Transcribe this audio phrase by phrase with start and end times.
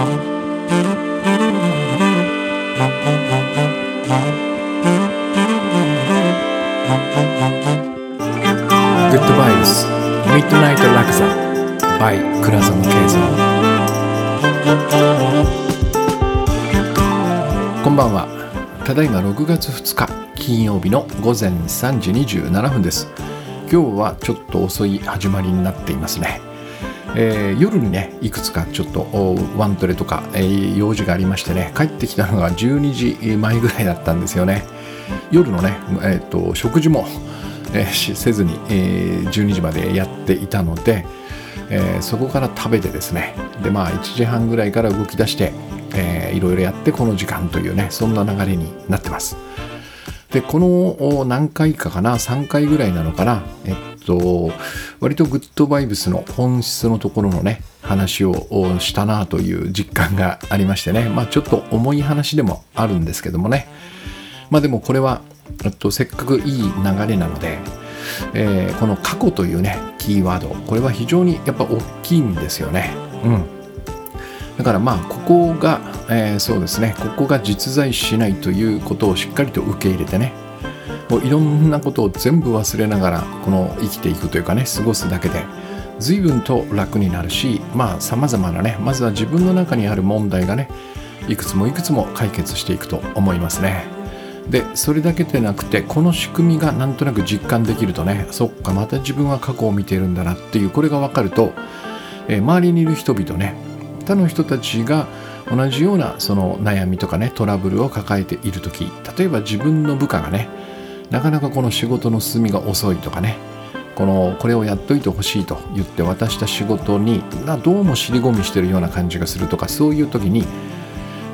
[0.00, 0.06] グ
[9.16, 11.26] ッドバイブスミッドナイトラクザ
[11.98, 13.20] by 倉園慶三
[17.84, 18.26] こんばんは。
[18.86, 23.06] ただいま6月2日金曜日の午前3時27分です。
[23.70, 26.49] 今日はちょっと遅い始まりになっていますね。
[27.16, 29.06] えー、夜にねいくつかちょっと
[29.56, 34.64] ワントレとか、えー、用事がありましてね帰ってきたのが12時前ぐらいだったんですよね。
[35.32, 37.06] 夜のね、えーと食事も
[37.72, 41.06] えー、せずに、えー、12時までやっていたので、
[41.70, 43.34] え、そこから食べてですね。
[43.62, 45.52] でまあ1時半ぐらいから動き出して、
[45.94, 49.36] えー、いろいろやってこの時間というねそんな流れになってます。
[50.32, 54.52] でこの何回かかな3回ぐらいなのかなえっと
[55.00, 58.34] 割とグッドバイブスの本質のところのね話を
[58.78, 61.08] したなという実感がありましてね。
[61.08, 63.68] まあちょっと重い話でもあるんですけどもね。
[64.50, 65.22] まあでもこれは
[65.78, 67.58] とせっかくいい流れなので、
[68.34, 72.92] えー、この過去というねキーワードこれは非常にやっぱ大きいんですよね。
[73.24, 73.44] うん。
[74.58, 75.80] だからまあここが、
[76.10, 76.94] えー、そうですね。
[76.98, 80.32] ここが実在しないということをしっかりと受け入れてね。
[81.10, 85.44] もういろんなことを全部忘れながらこの生きていくというかね過ごすだけで
[85.98, 90.70] 随分と楽になるしまあさまざまなねまずは自分の中にある問題がね
[91.28, 93.84] いくつもいくつも解決していくと思いますね。
[94.48, 101.52] でそれだけでなくてこの仕組みがなんとなく実感できるとねそっかまた自分は過去を見ているんだなっていうこれが分かると、
[102.26, 103.54] えー、周りにいる人々ね
[104.06, 105.06] 他の人たちが
[105.48, 110.48] 同じようなその悩みとかねトラブルを抱えている時例えば自分の部下がね
[111.10, 113.36] なかなかこの仕事の進みが遅いとかね。
[113.96, 117.22] このこれをやっといてほしいと言って渡した仕事に
[117.62, 120.46] どうも尻込みしてるような感じがするとかそういう時に、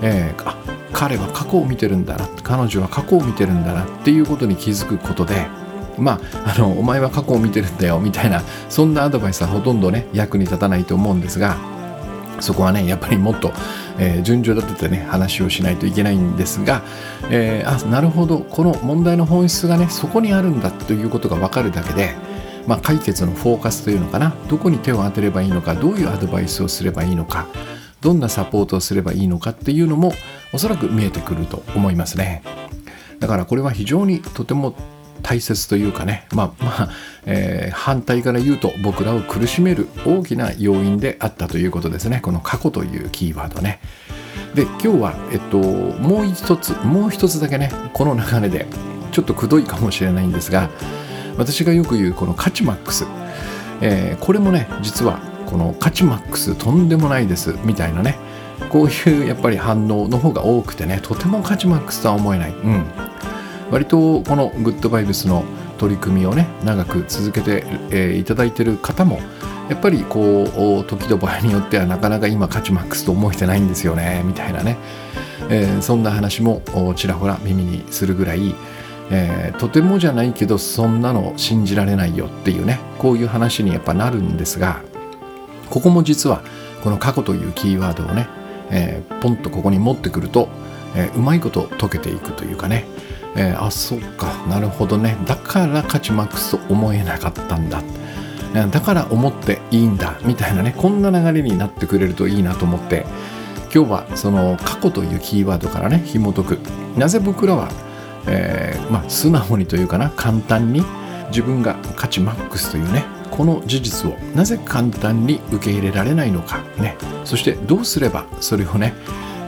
[0.02, 0.56] えー、あ
[0.92, 5.46] 彼は過去を見てるんだな彼女は過去を見てるんだなっていうことに気づくことで
[5.98, 11.56] まあ、あのお前は過去を見てるんだよみたいなそんなアドバイスはほとんどね役に立たないと思うんですが
[12.40, 13.52] そこはねやっぱりもっと、
[13.98, 16.82] えー、順序立ててね話をしないといけないんですが、
[17.30, 22.14] えー、あなるほどこの問題の本質がねそこにあるんだということが分かるだけで、
[22.66, 27.46] まあ、解決のフォーカスというのかなどこに手を当てればいいのかどういうアドバイスをすればいいのか
[28.00, 30.12] どんなサポートをすればいいのかっていうのも
[30.52, 32.42] おそらく見えてくると思いますね。
[33.18, 34.74] だからこれは非常にとても
[35.22, 36.88] 大切というかねまあまあ、
[37.24, 42.20] えー、反対から言うと僕らを苦しめる大きな要因であったということですね。
[42.22, 43.80] この過去というキーワードね。
[44.54, 48.66] で今日は、えっと、もう一つもう一つだけねこの流れで
[49.12, 50.70] ちょっとくどいかもしれないんですが
[51.36, 53.04] 私がよく言うこの価値マックス、
[53.82, 58.18] えー、これもね実はこの価値マックスとんでもないですみたいなね。
[58.70, 62.84] こういうやっぱり反応の方が多くてねとても価値マックスとは思えない、うん、
[63.70, 65.44] 割とこのグッドバイブスの
[65.78, 69.20] 取り組みをね長く続けて、えー、いただいてる方も
[69.68, 74.78] やっぱりこう時と場合によってはなかなか今価値マックスと思えてないんですよねみたいなね、
[75.50, 76.62] えー、そんな話も
[76.94, 78.54] ちらほら耳にするぐらい、
[79.10, 84.82] えー、とてもじゃないけどそんなの信じられないよっていうねこういう話にやっぱなるんですが
[85.68, 86.42] ここも実は
[86.84, 88.28] この過去というキーワードをね、
[88.70, 90.48] えー、ポンとここに持ってくると、
[90.94, 92.86] えー、うまいこと解けていくというかね、
[93.36, 94.32] えー、あそっか。
[94.48, 95.16] なるほどね。
[95.26, 97.82] だから価値マックスと思えなかったんだ。
[98.70, 100.18] だから思っていいんだ。
[100.24, 100.74] みたいなね。
[100.76, 103.04] こんな流れになってくれるといいなと思って。
[103.74, 106.58] 今日はその過去というキーワードからね紐解く。
[106.96, 107.68] なぜ僕らは、
[108.26, 110.82] えー、まあ、素直にというかな簡単に
[111.28, 116.96] 自分が価値マックスというねこの事実をなぜ簡単に受け入れられないのかね。
[117.24, 118.94] そしてどうすればそれをね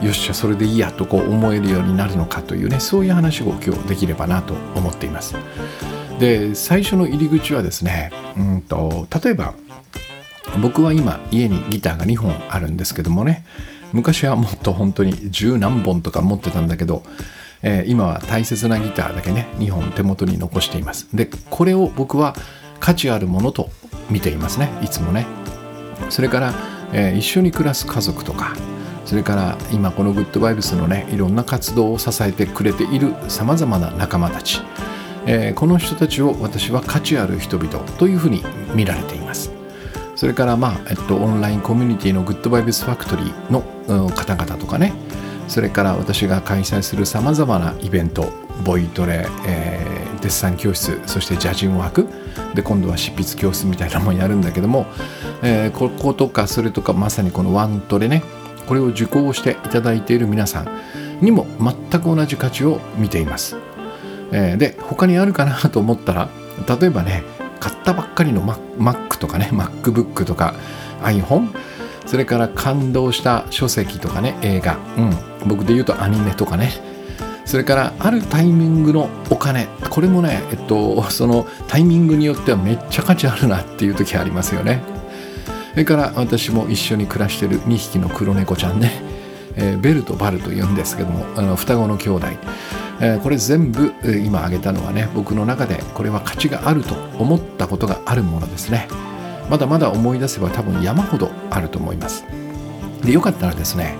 [0.02, 5.34] よっしゃそれでいいやとこう思えるようになるのかというねそういう話を今日できればなと思っています。
[6.18, 9.54] で最初の入り口はですねうんと例えば
[10.60, 13.44] 僕は今家にギターが2本あるんですけどもね
[13.92, 17.02] 昔はもっと本当に十何本とか持ってたんだけど、
[17.62, 21.08] えー、今は大切なギターだけね2本手元に残しています。
[21.14, 22.34] でこれを僕は
[22.80, 23.70] 価値あるものと
[24.10, 25.47] 見ていますねいつもね。
[26.10, 26.54] それから、
[26.92, 28.54] えー、一緒に暮らす家族とか
[29.04, 34.60] それから今このグッドバイブスのねいろんな活動を支えてくれているさまざまな仲間たち、
[35.26, 38.42] えー、この人たちを私は価値ある人々というふうに
[38.74, 39.58] 見られています。
[40.18, 44.92] それからまあ、えっと、オンラインコミュニティのグッドバイブスファクトリーの、うん、方々とかね
[45.46, 48.32] それから私が開催するさまざまなイベント
[48.64, 52.08] ボイトレ、えー、デッサン教室そしてジャジンワーク
[52.54, 54.86] で今度は執筆教室みたいなもんやるんだけども、
[55.42, 58.22] えー、こことかそれとかまさにこのワントレね。
[58.68, 60.68] これを受講していただいている皆さん
[61.22, 63.56] にも全く同じ価値を見ています、
[64.30, 66.28] えー、で他にあるかなと思ったら
[66.78, 67.22] 例えばね
[67.60, 70.54] 買ったばっかりの Mac とかね MacBook とか
[71.00, 71.48] iPhone
[72.04, 76.72] それから感動した書籍とかね映画、うん、僕で言うとアニメとかね。
[77.46, 79.68] それからあるタイミングのお金。
[79.88, 84.97] これもねえっとそのタイミングによってはめっちゃ価値あるなっていう時ありますよね。
[85.78, 89.00] れから私も一緒に暮らしてる2匹の黒猫ちゃんね、
[89.56, 92.26] えー、ベルとバルというんですけどもあの双子の兄弟、
[93.00, 93.94] えー、これ全部、
[94.24, 98.88] 今挙げたのはね僕の中でこれは価値があると思ったことがあるものですね。
[99.48, 102.24] まだまだ思い出せば多分山ほどあると思います。
[103.02, 103.96] でよかったらですね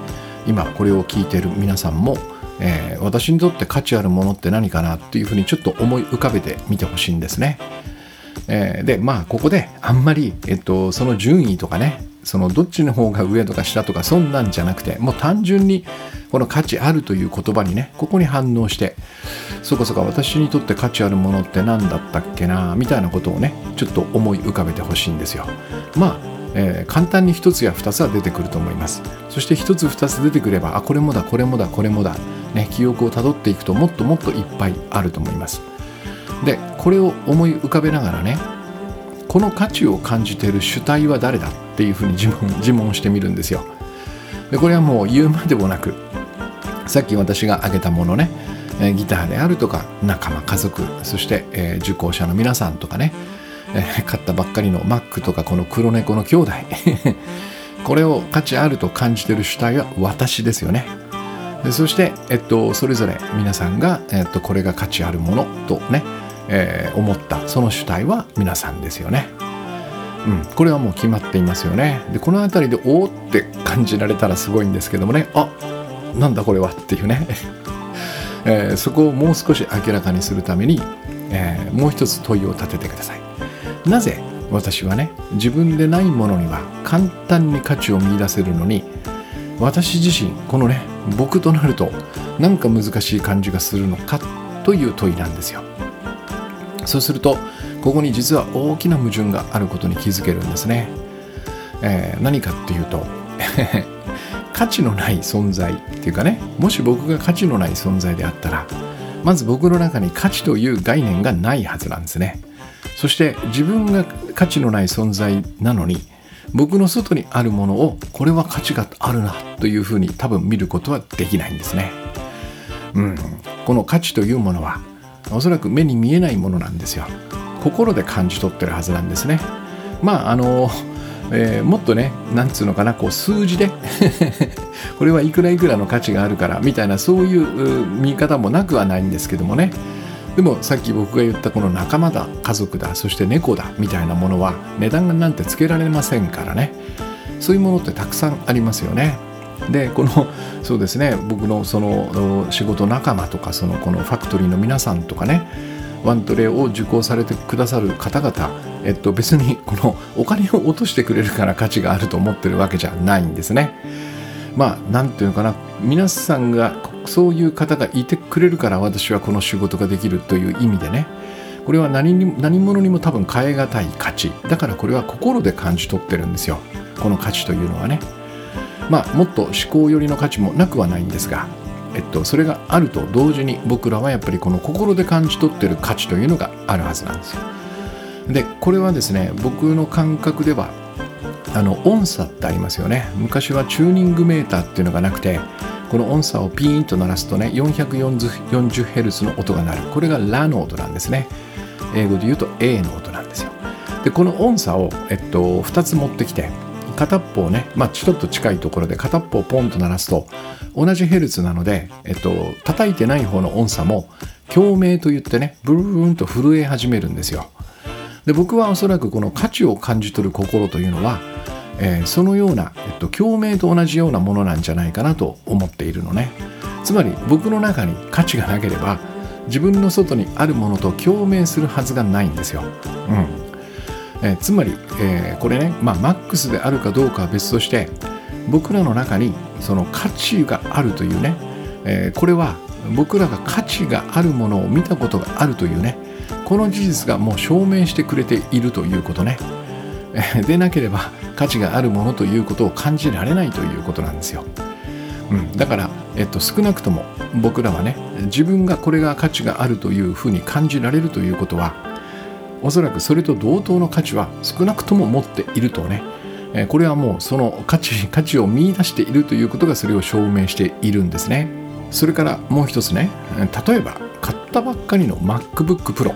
[0.46, 2.18] 今これを聞いてる皆さんも
[2.60, 7.58] えー、私にとって価値あるものって何かなっていうふうにちょっと思い浮かべてみてほしいんですね。
[8.48, 15.84] えー、でまあここであんまり、えっと、その順位とかねそのどっちの方が上とか下とかそんなんじゃなくてもう単純に
[16.30, 18.96] この価値あるという言葉にねここに反応して
[19.62, 25.46] そこそこ私にとって価値あるものって何だったっけなみたいなことをねちょっと思い浮かべてほしいんですよ。
[25.96, 32.16] まあえー、簡単に1つや2つは出てくると思いますそして1つ2つ出てくればあこれもだこれもだこれもだ、
[32.54, 35.60] ね、記憶をたどっていくともっともっといっぱいあると思います
[36.44, 38.38] でこれを思い浮かべながらね
[39.26, 43.64] この価値を感じている主体は誰だっていうふうに自問自問してみるんですよ。
[44.50, 45.94] でこれはもう言うまでもなく
[46.86, 48.30] さっき私が挙げたものね
[48.96, 53.12] ギターであるとか仲間家族そして、えー、受講者の皆さんとかね
[53.74, 56.52] えー、買ったばっかりのマックとかこの黒猫の兄弟。
[57.84, 60.84] これを価値あると感じてる主体は私ですよね。
[61.64, 66.02] でそして、えっと、それぞれ皆さんが、えっと、これが価値あるものとね、
[66.48, 67.48] えー、思った。
[67.48, 69.28] その主体は皆さんですよね。
[70.26, 72.00] うん、これはもう決まっていますよね。
[72.12, 75.28] でこの辺りでおおって感じられたらすごいんですけどもね。
[75.34, 75.48] あ
[76.14, 77.26] なんだこれはっていうね、
[78.44, 80.80] えー、そこをもう少し明らかにするために、
[81.30, 83.20] えー、もう一つ問いを立ててください。
[83.88, 88.82] なぜ私はね自分でないものには簡単に価値を見いだせるのに
[89.58, 90.80] 私自身このね
[91.16, 91.90] 僕となると
[92.38, 94.20] なんか難しい感じがするのか
[94.64, 95.67] という問いなんですよ。
[96.88, 97.36] そうすると
[97.82, 100.88] ここに実は大きな矛盾があることに気づけるんですね、
[101.82, 103.06] えー、何かっていうと
[104.54, 108.66] 価値のない存在っていうかねもし僕が価値のない存在であったら
[109.22, 112.40] まず僕の中に価値という概念がないはずなんですね。
[112.96, 116.00] そして自分が価値のない存在なのに
[116.54, 121.90] 僕の外にあるものをこれは価値があるなというふうに多分見ることはできないんですね。
[122.94, 123.16] うん、
[123.66, 124.80] この価値というものは
[125.32, 127.04] おそらく目に見えないものなんですよ。
[127.62, 129.40] 心で感じ取ってるはずなんですね。
[130.02, 130.70] まああの、
[131.32, 133.70] えー、もっとねなんつうのかなこう数字で
[134.98, 139.70] これはいくらいくらの価値があるからみたいなそういう見方もなくはないんですけどもね
[140.36, 146.72] でもさっき僕が言ったこの仲間だ家族だそして猫だみたいなものは値段なんてつけられませんからね
[147.40, 149.18] そういうものってたくさんありますよね
[149.70, 150.26] でこの
[150.62, 155.46] そうですね僕のその仕事仲間とかそのこのファクトリーの皆さんとかね
[156.04, 158.50] ワントレを受講されてくださる方々、
[158.84, 163.74] えっと、別にこのお金を落としてくれるから価値があると思ってるわけじゃないんですね。
[164.56, 171.06] まあ何ていうのかな皆さんがそういう方がいてくれるから私はこの仕事ができるという意味でね
[171.64, 174.32] これは何に何者にも多分変え難い価値。
[174.48, 176.58] だからこれは心で感じ取ってるんですよ。
[176.98, 178.00] この価値というのはね。
[178.90, 181.46] まあもっと思考寄りの価値もなくはないんですが
[181.94, 187.42] えっと、それがあると同時に僕らはやっぱりこの心で感じ取ってる価値というのがあるはずなんですよ。
[188.28, 190.70] でこれはですね僕の感覚では
[191.54, 193.10] あの音差ってありますよね。
[193.16, 195.40] 昔はチューニングメーターっていうのがなくて
[195.90, 199.82] この音差をピーンと鳴らすとね 440Hz の音が鳴る。
[199.90, 201.26] これがラの音なんですね。
[201.96, 203.50] 英語で言うと A の音なんですよ。
[204.04, 206.50] でこの音差を、えっと、2つ持ってきて
[206.98, 210.26] 片っぽをね、まあ、ちょっと近いところで片っぽをポンと鳴らすと
[210.74, 212.32] 同じヘルツなので、えっと、
[212.64, 214.08] 叩いてない方の音差も
[214.48, 217.50] 共鳴と言ってねブルーンと震え始めるんですよ。
[218.26, 221.20] で僕はおそらくこの価値を感じ取る心というのは
[221.80, 226.28] えー、そのような、えっと、共鳴と同じようなものなんじゃないかなと思っているのね。
[226.82, 228.98] つまり僕の中に価値がなければ
[229.46, 232.62] 自分の外にあるものと共鳴するはずがないんですよ、
[233.08, 233.47] うん。
[234.22, 237.88] えー、つまり、えー、これね、まあ、マックスであるかどうかは別として
[238.48, 241.34] 僕らの中にその価値があるというね、
[241.84, 242.56] えこれは
[242.96, 245.98] 僕らが価値があるものを見たことがあるというね
[246.46, 249.36] この事実がもう証明してくれているということね
[250.36, 254.44] えでなければ価値があるものということを感じられないということなんですよ。
[255.30, 257.04] うん、だから、えっと、少なくとも
[257.42, 261.74] 僕らはね自分がこれが価値があるというふうに感じられるということは
[262.62, 266.02] おそらくそれと同等の価値は少なくとも持っているとね。
[266.68, 271.48] これはもうその価値 価値を見出しているということがそれを証明しているんですね。
[271.90, 273.10] それからもう一つね
[273.66, 276.14] 例えば買ったばっかりの MacBook Pro、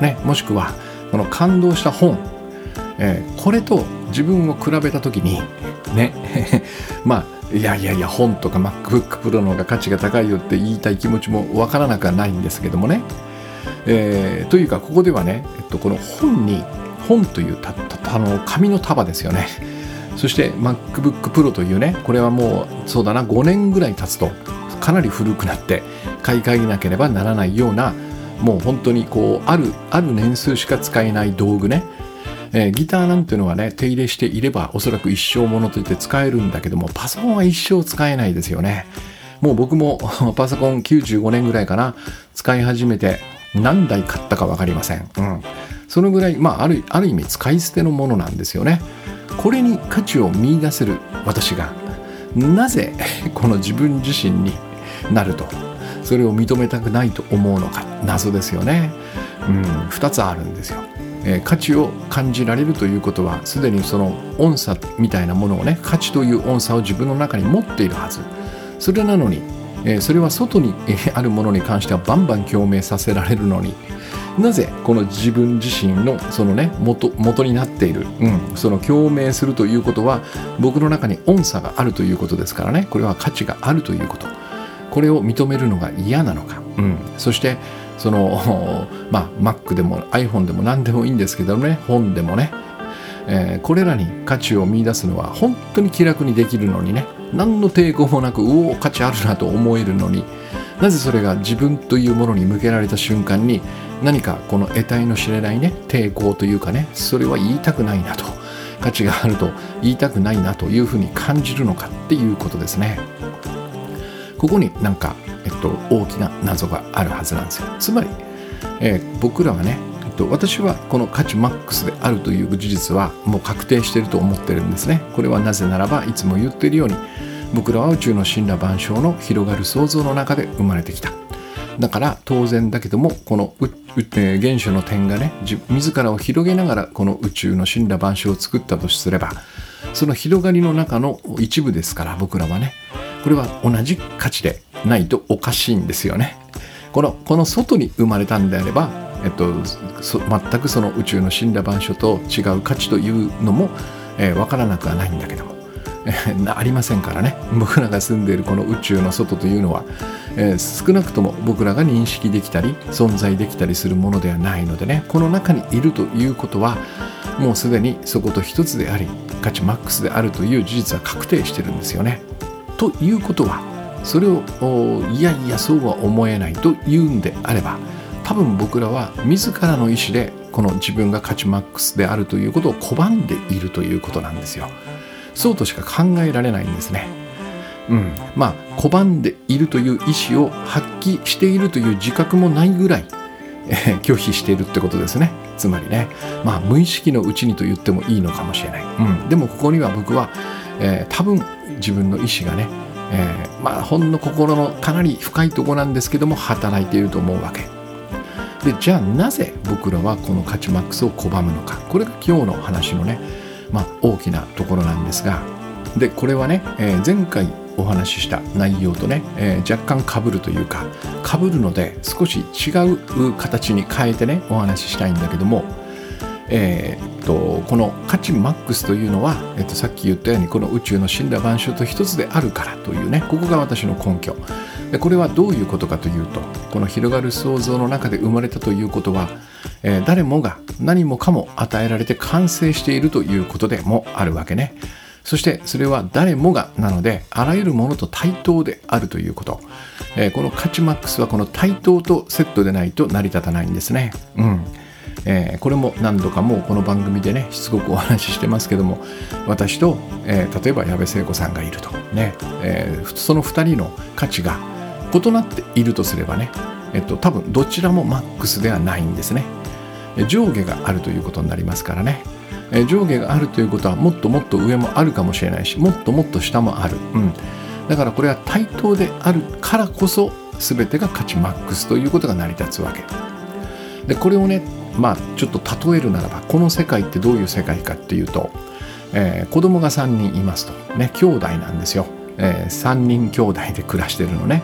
[0.00, 0.72] ね、もしくは
[1.10, 2.18] この感動した本、
[2.98, 5.40] え、これと自分を比べた時に
[5.94, 6.12] ね
[7.06, 13.00] まあいやいやいや本とか MacBook Pro の方が価値が高いよって言いたい気持ちもわからなくはないんですけどもね、
[13.86, 16.62] えー、というかここではね、と、この本に
[17.08, 19.46] 本というたたあの紙の束ですよね。
[20.16, 24.30] そして MacBook Pro というねこれはもうそうだな5年ぐらい経つと
[24.80, 25.82] かなり古くなって
[26.22, 27.92] 買い替えなければならないような
[28.40, 31.82] もう本当にこうあるある年数しか使えない道具ね、
[32.52, 38.86] えー、ギターなんていうのはね手入れしていればおそらく一生ものといって使えるんだけどもパソコンは一生使えないですよね。
[39.40, 39.98] もう僕も
[40.36, 41.94] パソコン95年ぐらいかな
[42.32, 43.20] 使い始めて
[43.54, 45.42] 何台買ったか分かりません、うん、
[45.88, 48.80] そのぐらい、まあ、あるある意味使い捨てのものなんですよね。
[49.38, 51.72] これに価値を見いだせる私が
[52.36, 52.92] なぜ
[53.34, 54.52] この自分自身に
[55.12, 55.46] なると
[56.02, 58.92] それを認めたくないと思うのか謎ですよね、
[59.48, 60.78] うん、2つあるんですよ、
[61.24, 68.20] えー、価値を感じられるということはすでにその音差みたいなものをね価値という音差を自分の中に持っているはず。
[68.84, 69.40] それなのに、
[69.84, 73.74] えー、それは外にえあるものに関してはバンバン共鳴させられるのに。
[74.38, 80.22] なぜこの自分自身のそのね元元になっている、うん、その共鳴するということは
[80.58, 82.88] 僕の中に音差があるということですからね。
[82.90, 84.26] これは価値があるということ。
[84.90, 87.56] これを認めるのが嫌なのか、うん、そして
[87.98, 91.78] その まあ Mac でも iPhone でも何でもいいんですけどね。
[91.86, 92.50] 本でもね、
[93.26, 97.06] えー、これらに価値を見いだすのは本当に気楽にできるのにね。
[97.34, 100.24] 何の抵抗もなくうお価値あるなと思えるのに
[100.80, 103.60] なぜそれが自分というものに向けられた瞬間に
[104.02, 108.24] 何かこの得体の知れないね抵抗というかねそれは言いたくないなと
[108.80, 109.50] 価値があると
[109.82, 112.98] 言いたくないなというふうに感じるのかっていうことですね。
[114.36, 117.68] ここになんか、えっと、大きな謎があるはずなんですよ。
[117.78, 118.08] つまり、
[118.80, 125.00] えー、僕らはね、えっと、私はこの価値マックスであるという事実はもう確定していると思ってるんですね。
[125.16, 126.94] これはなぜならばいつも言っているように
[127.54, 131.12] 僕らは宇宙の神羅万象の広がる想像の中で生まれてきた。
[131.78, 135.32] だから当然だけどもこの原子の点がね
[135.68, 139.32] 自らを広げながらこの宇宙の神羅万象を作ったとすれば
[139.92, 142.72] その広がりの中の一部ですから僕らはね。
[143.22, 146.36] これは同じ価値でないとおかしいんですよね。
[146.92, 148.90] このこの外に生まれたんであれば、
[149.24, 149.50] えっと、
[150.02, 153.70] 全くその宇宙の神羅万象と違う価値というのも、
[154.18, 155.53] えー、分からなくはないんだけども。
[156.54, 159.84] ありませんからね僕らが住んでいるこの宇宙の外というのは、
[160.36, 166.76] えー、少なくとも僕らが認識できたり存在できたりするものではないのでねこの中にいるということは
[167.38, 169.08] もうすでにそこと一つであり
[169.40, 172.22] 価値マックスであるという事実は確定してるんですよね。
[172.76, 173.60] ということは
[174.02, 174.42] それを
[175.12, 177.78] いやいやそうは思えないというんであれば
[178.24, 184.68] 多分僕らは自らの意思でこの自分が価値マックスであるということを拒んでいるということなんですよ。
[185.34, 187.06] そうとしか考えられないんですね。
[187.88, 193.04] うん、まあ拒んでいるという意思を発揮しているという自覚もないぐらい、
[193.68, 195.30] えー、拒否しているってことですね。
[195.58, 196.08] つまりね。
[196.44, 200.30] まあ無意識のうちにと言ってもいいのかもしれない、うん、でもここには僕は、
[200.80, 201.42] えー、多分
[201.76, 202.66] 自分の意思がね、
[203.12, 207.68] えー、まあほんの心のかなり深いとこなんですけども働いていると思うわけ。
[208.64, 211.76] でじゃあなぜ僕らはこの価値マックスを拒むのか。
[211.90, 213.43] これが今日の話のね
[213.74, 215.42] まあ、大きなところなんですが
[215.98, 220.86] でこれはね、えー、前回お話しした内容とね、えー、若干かぶるというか
[221.24, 225.64] かぶるので少し違う形に変えてねお話ししたいんだけども、
[226.48, 234.36] えー、っとこの価値マックスというのは、えっと、さっき言ったようにこの宇宙の死んだ万象と一つであるからというねここが私の根拠。
[234.94, 236.40] でこれはどういうことかというと
[236.72, 239.28] この広がる想像の中で生まれたということは、
[239.82, 244.72] えー、誰もが何もかも与えられて完成しているということでもあるわけね。
[245.24, 249.58] そしてそれは誰もがなのであらゆるものと対等であるということ、
[250.16, 254.12] えー、この価値マックスはこの対等とセットでないと成り立たないんですね。
[254.36, 254.64] うん。
[255.26, 259.02] えー、これも何度かもうこの番組でねしつこくお話ししてますけども
[259.48, 261.90] 私と、えー、例えば矢部聖子さんがいると。
[262.14, 264.73] ね、えー、その2人の価値が
[265.14, 266.50] 異なっているとすればね、
[266.92, 269.44] えっと、多分どちらもマックスではないんですね。
[270.28, 272.22] 上下があるということになりますからね。
[272.88, 277.32] 上下があるということはもっともっと上もあるかもしれないしもっともっと下もある、うん、
[277.88, 283.02] だからこれは対等であるからこそ全てが価値マックスということが成り立つわけ。
[284.06, 284.62] でこれをね
[284.96, 288.50] まあちょっと例えるならばこの世界ってどういう世界かっていうと、
[289.12, 290.72] えー、子供が3人いますと。
[290.96, 292.06] ね兄弟なんですよ、
[292.38, 294.62] えー、3人兄弟で暮らしてるのね。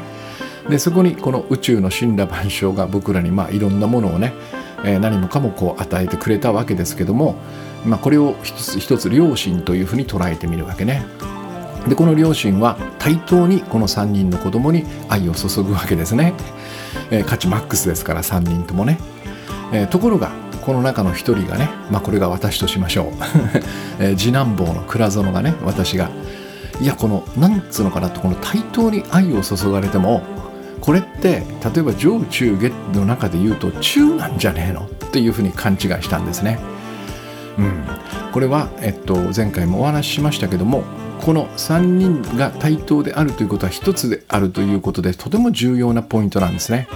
[0.71, 4.33] でそこにこの宇宙の神羅万象が僕らにまあいろんなものをね、
[4.85, 7.35] えー、何もかもこう与えてくれたわけですけども、
[7.85, 11.05] まあ、これを一つ一つ良心というふうに捉えてみるわけね。
[11.89, 16.35] でこの両親は対等にこの3人の子供に愛を注ぐわけですね、
[17.11, 18.99] えー、価値マックスですから3人ともね、
[19.73, 23.07] えー、ところがこの中の1人がね、まあ、これが私としましょう、
[23.99, 26.11] えー、次男坊の倉園がね私が
[26.83, 30.23] いやこのなんつうのかなとこの対等に愛を注がれても
[30.81, 31.43] これって
[31.75, 36.59] 例えば上中下の中で言うと中なんじゃねえのっていうふうに勘違いしたんですね。
[37.59, 37.85] うん、
[38.33, 40.85] これは、えっと、前回もお話ししましたけども
[41.21, 46.89] この3人が対等であるということは1つであるということでとても重要なポイントなんですね。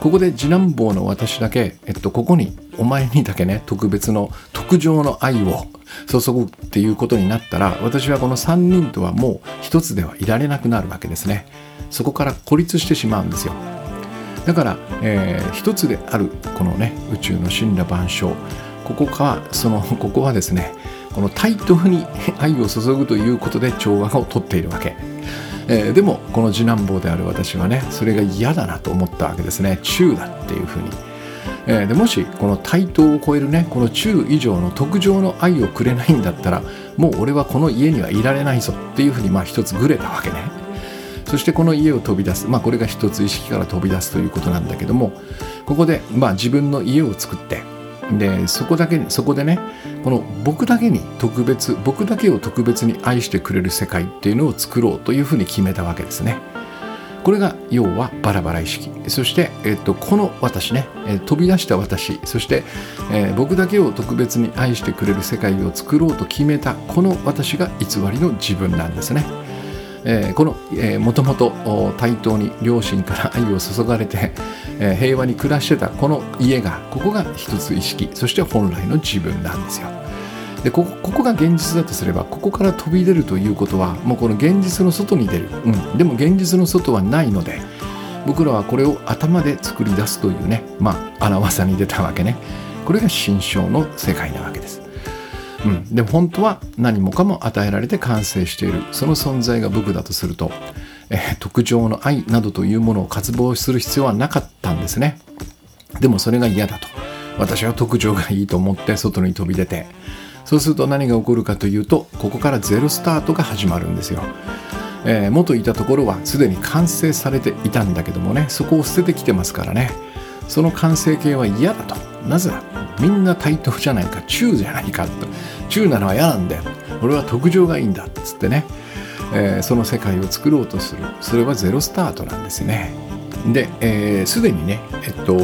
[0.00, 5.66] ここで次男坊の私だけ、えっと、ここにお前にだけね特別の特上の愛を
[6.08, 11.46] 注ぐっていうことになったら私はこの3人とはもう一つではいられなくなるわけですね。
[11.90, 13.54] そこから孤立してしまうんですよ。
[14.44, 18.32] だから、えー、一つであるこのね宇宙の神羅万象
[18.84, 20.72] ここかそのここはですね
[21.12, 22.06] この対等に
[22.38, 24.94] 愛を注ぐということで調和をとっているわけ、
[25.66, 30.90] えー、でもこの次男坊である私はねそれが嫌だなと思ったわけですね中だっていうふうに、
[31.66, 36.62] えー、でもしこの対等を超えるねこの中以上の特上の愛をくれないんだったら
[36.96, 40.36] もう俺はこの家にはいられないぞっていうふうにまあ一つぐれたわけね
[41.26, 45.12] そしてこの家を飛び出すまあこれが一つ意識から飛び出すということなんだけども
[45.66, 47.62] ここでまあ自分の家を作って
[48.12, 49.58] でそこだけそこでね
[50.04, 56.38] この僕だけに特別僕だけを特別に愛してくれる世界っていうのを作ろうというふうに決めたわけですね。
[57.26, 62.62] これが要はバラバラ意識そして、えっと、この私ね、え飛び出した私そして、
[63.10, 69.24] えー、僕だけを特別に愛してくれる世界を作ろうと決めたこの私が偽りの自分なんですね。
[70.04, 71.50] えー、この、えー、もともと
[71.98, 74.30] 対等に両親から愛を注がれて、
[74.78, 80.05] えー、平和に暮らしてたこの家がここが一つ意識そして本来の自分なんですよ。
[80.66, 87.60] でここここが現実だとすればここから飛び出るということはもうこの現実の外に出る、うん、でも現実の外はないので
[88.26, 92.36] 僕らはこれを頭で作り出すというねまあ荒技に出たわけね。
[92.84, 94.82] これが心象の世界なわけです。
[95.64, 98.82] うん、でも本当は何もかも与えられて完成している。
[98.90, 100.50] その存在が僕だとすると、
[101.10, 105.20] えー、特上の愛などというものを渇望する必要はなかったんですね。
[106.00, 106.88] でもそれが嫌だと。
[107.38, 109.86] 私は特上がいいと思って外に飛び出て
[110.46, 114.22] そうすると何が起こるかというとここからゼロスタートが始まるんですよ。
[115.04, 119.90] えー、元いたところはすでに完成されていたんだけどもねそこを捨ててきてますからね。
[120.48, 121.96] その完成形は嫌だと。
[122.26, 122.62] なぜだ？
[123.00, 124.22] みんな対等じゃないか。
[124.22, 125.26] 中じゃないかと。
[125.68, 126.62] 中なのは嫌なんだよ。
[127.02, 128.64] 俺は特上がいいんだっつってね、
[129.34, 131.02] えー、その世界を作ろうとする。
[131.20, 132.92] それはゼロスタートなんですね。
[133.52, 135.36] ですで、えー、にねえっと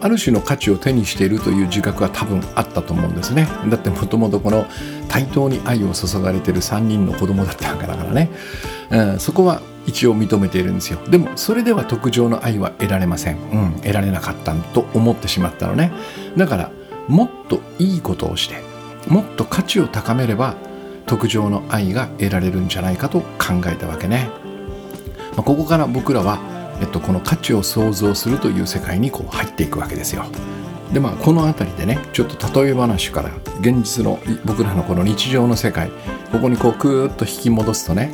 [0.00, 3.48] ある種の価値を手にしているという自覚は多分あったと思うんですね。
[3.68, 4.66] だってもともとこの
[5.08, 8.30] 対等に愛を注がれてる3人の子供だったわけだからね、
[8.90, 10.98] うん、そこは一応認めているんですよ。
[11.08, 15.92] でもそれでは特上の愛は得られません、うん、得られなかったと思ってしまったのね。
[16.36, 16.70] だから
[17.08, 18.62] もっといいことをして
[19.08, 20.56] もっと価値を高めれば
[21.08, 24.30] 特上の愛が得られるんじゃないかと考えたわけね、
[25.32, 26.38] まあ、ここから僕らは、
[26.80, 30.24] えっと、この価値を創造するという世界にこう入っていくわけですよ。
[30.92, 35.90] でまあこの辺りでねちょっと例え話から現実の僕らのこの日常の世界
[36.32, 38.10] ここにこうクーッと引き戻すとね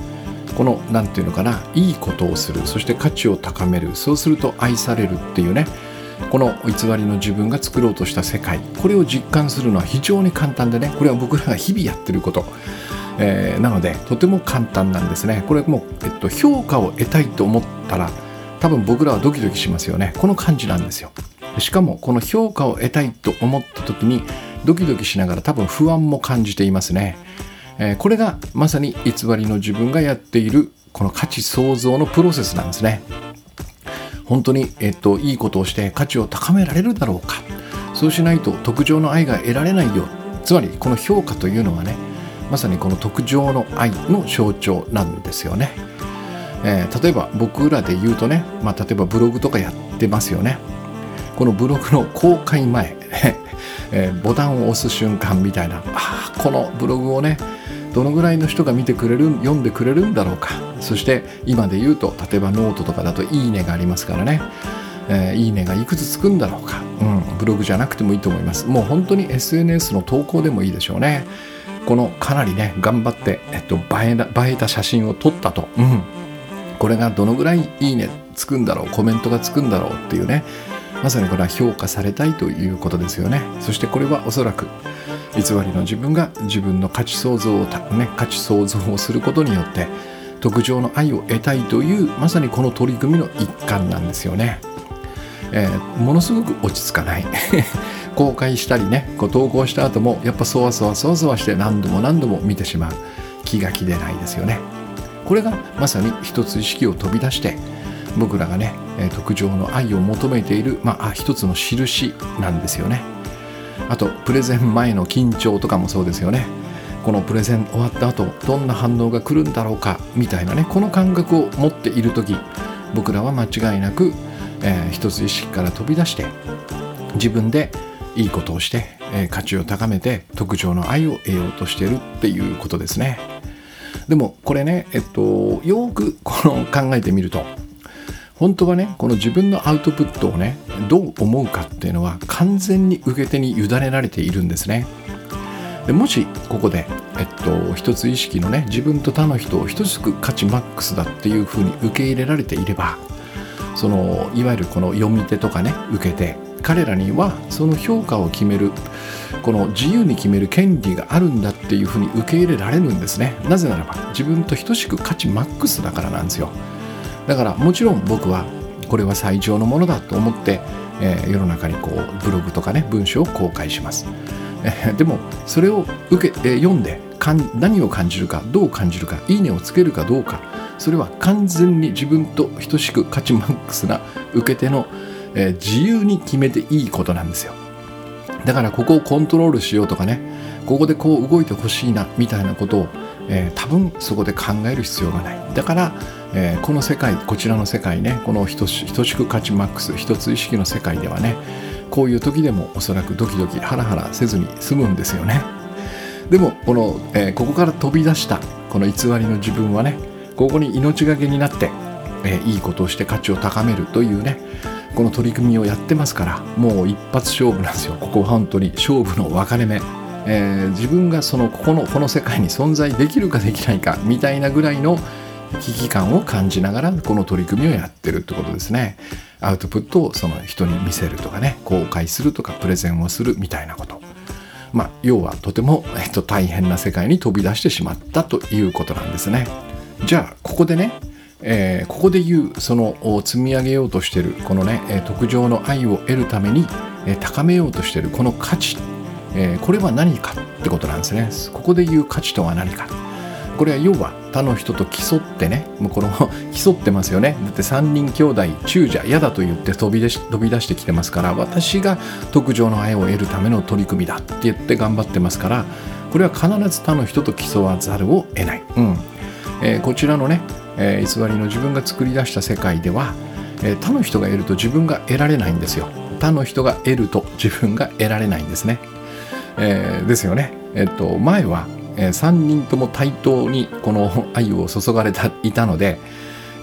[0.56, 5.66] この何て言うのかないいことをするそして価値を高めるそうすると愛されるっていうね
[6.30, 12.44] この偽りの自分が作ろうとした世界これを実感するのは非常に簡単でねこれは僕らが日々やってること、
[13.18, 15.44] えー、なのでとても簡単なんですね。
[15.46, 18.10] これもう、えっと、評価を得たいと思ったら
[18.64, 20.14] 多分僕らはドキドキしますよね。
[20.16, 21.10] この感じなんですよ。
[21.58, 24.22] しかもこの評価を得たいと思った時に
[24.64, 27.18] ドキドキしながら多分不安も感じていますね。
[27.78, 33.02] えー、これがまさに偽りの自分がやっているこの価値創造のプロセスなんですね。
[34.24, 37.42] 本当に、えっと、いいことをして価値を高められるだろうか。
[37.92, 40.08] そうしないと特上の愛が得られないよ。
[40.42, 41.94] つまりこの評価というのはね
[42.50, 45.93] まさにこの特上の愛の象徴なんですよね。
[46.64, 50.58] えー、例えば僕らで言うとね、まあ、例えばブログとかやってますよね。
[51.36, 52.96] このブログの公開前
[53.92, 57.36] えー、ボタンを押す瞬間みたいなあこのブログをね
[57.92, 60.50] どのぐらいの人が見てくれる読んでくれるんだろうか。
[60.80, 64.40] そして今で言うと例えばノートとかだと「いいね」がありますからね。
[65.08, 68.66] えー、いいねがいくつつくんだろうか、うん、ブログじゃなくてもいいと思います。
[68.66, 71.24] もう本当に SNS の投稿でもいいでしょうね。
[71.86, 76.02] このかなりね頑張って、えっと、映え映えた写真を撮ったと、うん、
[76.84, 80.44] これがどのぐらいいいねつくんだろうコメントがつくんだろうっていうね
[81.02, 84.66] まさにこれは評価されたいということですよねそしてこれはおそらく
[85.34, 89.86] 偽りの自分が自分の価値創造を、ね、価値創造をすることによって
[90.42, 94.60] 特上の愛を得たいというまさにこの取り組みの一環なんですよね。
[95.52, 97.24] えー、ものすごく落ち着かない
[98.14, 102.92] 公開したりねこう投稿した後もやっぱそわそわそわそわして何度も何度も見てしまう
[103.46, 104.83] 気が気でないですよね。
[105.24, 107.56] これがまさに一つ意識を飛び出して
[108.18, 108.74] 僕らがね
[109.14, 113.14] 特上の愛を求めている、まあ、一つの印なんですよね。
[113.88, 116.46] あとプレゼン前の緊張とかもそうですよね
[117.04, 122.36] このプレゼン終わった後どんな反応が来るんだろうかみたいなねこの感覚を持っている時
[122.94, 124.12] 僕らは間違いなく、
[124.62, 126.26] えー、一つ意識から飛び出して
[127.14, 127.70] 自分で
[128.16, 133.18] いいことをして、えー、価値を高めて特徴の愛を得ようとしてるっていうことですね
[134.08, 137.44] でもこれねえっとよくこの考えてみると
[138.36, 140.56] 本当はねこの自分のアウトプットをね
[140.88, 144.86] どう思うかっていうのは完全に受け手に委ねられているんですね。
[145.86, 146.86] でもしここで、
[147.18, 152.96] えっと、一つ意識のね自分と他の人を等しく価値マックスだっていうふうに受け入れられていれば
[153.74, 158.70] そのいわゆるこの読み手とかね受けて彼らにはその評価を決める
[159.42, 163.34] この自由に決める権利があるんだっていうふうに受け入れられるんですね。
[163.48, 166.48] なぜならば自分と等しく価値マックスだからなんですよ。
[167.26, 168.44] だからもちろん僕は
[168.88, 170.60] これは最上のものだと思って、
[171.00, 174.06] えー、世の中にこうブログとかね文章を公開します、
[174.96, 177.00] でもそれを受け、読んで
[177.54, 180.40] 何を感じるかどう感じるかいいねをつけるかどうか
[180.78, 184.00] それは完全に自分と等しく価値マックスな
[184.34, 184.86] 受け手の、
[185.34, 187.52] 自由に決めていいことなんですよ。
[188.44, 190.20] だからここをコントロールしようとかね
[190.66, 192.88] ここでこう動いてほしいなみたいなことを、
[193.28, 195.38] えー、多分そこで考える必要がない。
[195.54, 195.92] だから
[196.34, 201.36] えー、この世界こちらの世界ねこの等し等しく価値マックス一つ意識の世界ではね
[201.90, 205.42] こういう時でもおそらくドキドキハラハラせずに済むんですよね。
[206.30, 209.98] でもこの、えー、ここから飛び出したこの偽りの自分はね
[210.36, 211.70] ここに命がけになって、
[212.24, 214.38] えー、いいことをして価値を高めるというね
[214.94, 217.94] この取り組みをやってますからもう一発勝負なんですよ。
[218.00, 219.80] ここは本当に勝負の分かれ目。
[220.26, 224.98] えー、自分がそのここのこの世界に存在できるかできないかみたいなぐらいの
[225.60, 228.96] 危機感を感じながらこの取り組みをやってるってことですね。
[229.46, 234.00] アウトプットをその人に見せるとかね公開するとかプレゼンをするみたいなこと。
[234.72, 239.46] まあ要はとても、えっと、大変な世界に飛び出してしまったということなんですね。
[240.04, 240.92] じゃあここでね
[241.46, 246.66] えー、ここで言うその積み上げようとしてるこのね、え特上の愛を得るために、
[247.06, 248.78] え高めようとしてるこの価値、
[249.36, 251.28] え、これは何かってことなんですね。
[251.52, 252.86] ここで言う価値とは何か。
[253.58, 256.10] これは要は他の人と競ってねもうこの
[256.52, 257.36] 競ってますよね。
[257.44, 261.98] だって3人兄弟中者嫌だと言って飛び出し飛び出してきてますから私が
[262.32, 265.64] 特上の愛を得るための取り組みだって言って頑張ってますから
[266.10, 268.98] これは必ず他の人と競わざるを得ない、うん。
[269.62, 270.40] えー、こちらのね、
[270.78, 273.14] えー、偽りの自分が作り出した世界では、
[273.62, 275.86] えー、他の人が得ると自分が得られないんですよ。
[276.18, 278.80] 他の人が得ると自分が得られないんですね、
[279.58, 280.52] え、ですよね。
[280.74, 281.66] えっと前は
[281.96, 285.98] えー、3人とも対等にこの愛を注がれていたので、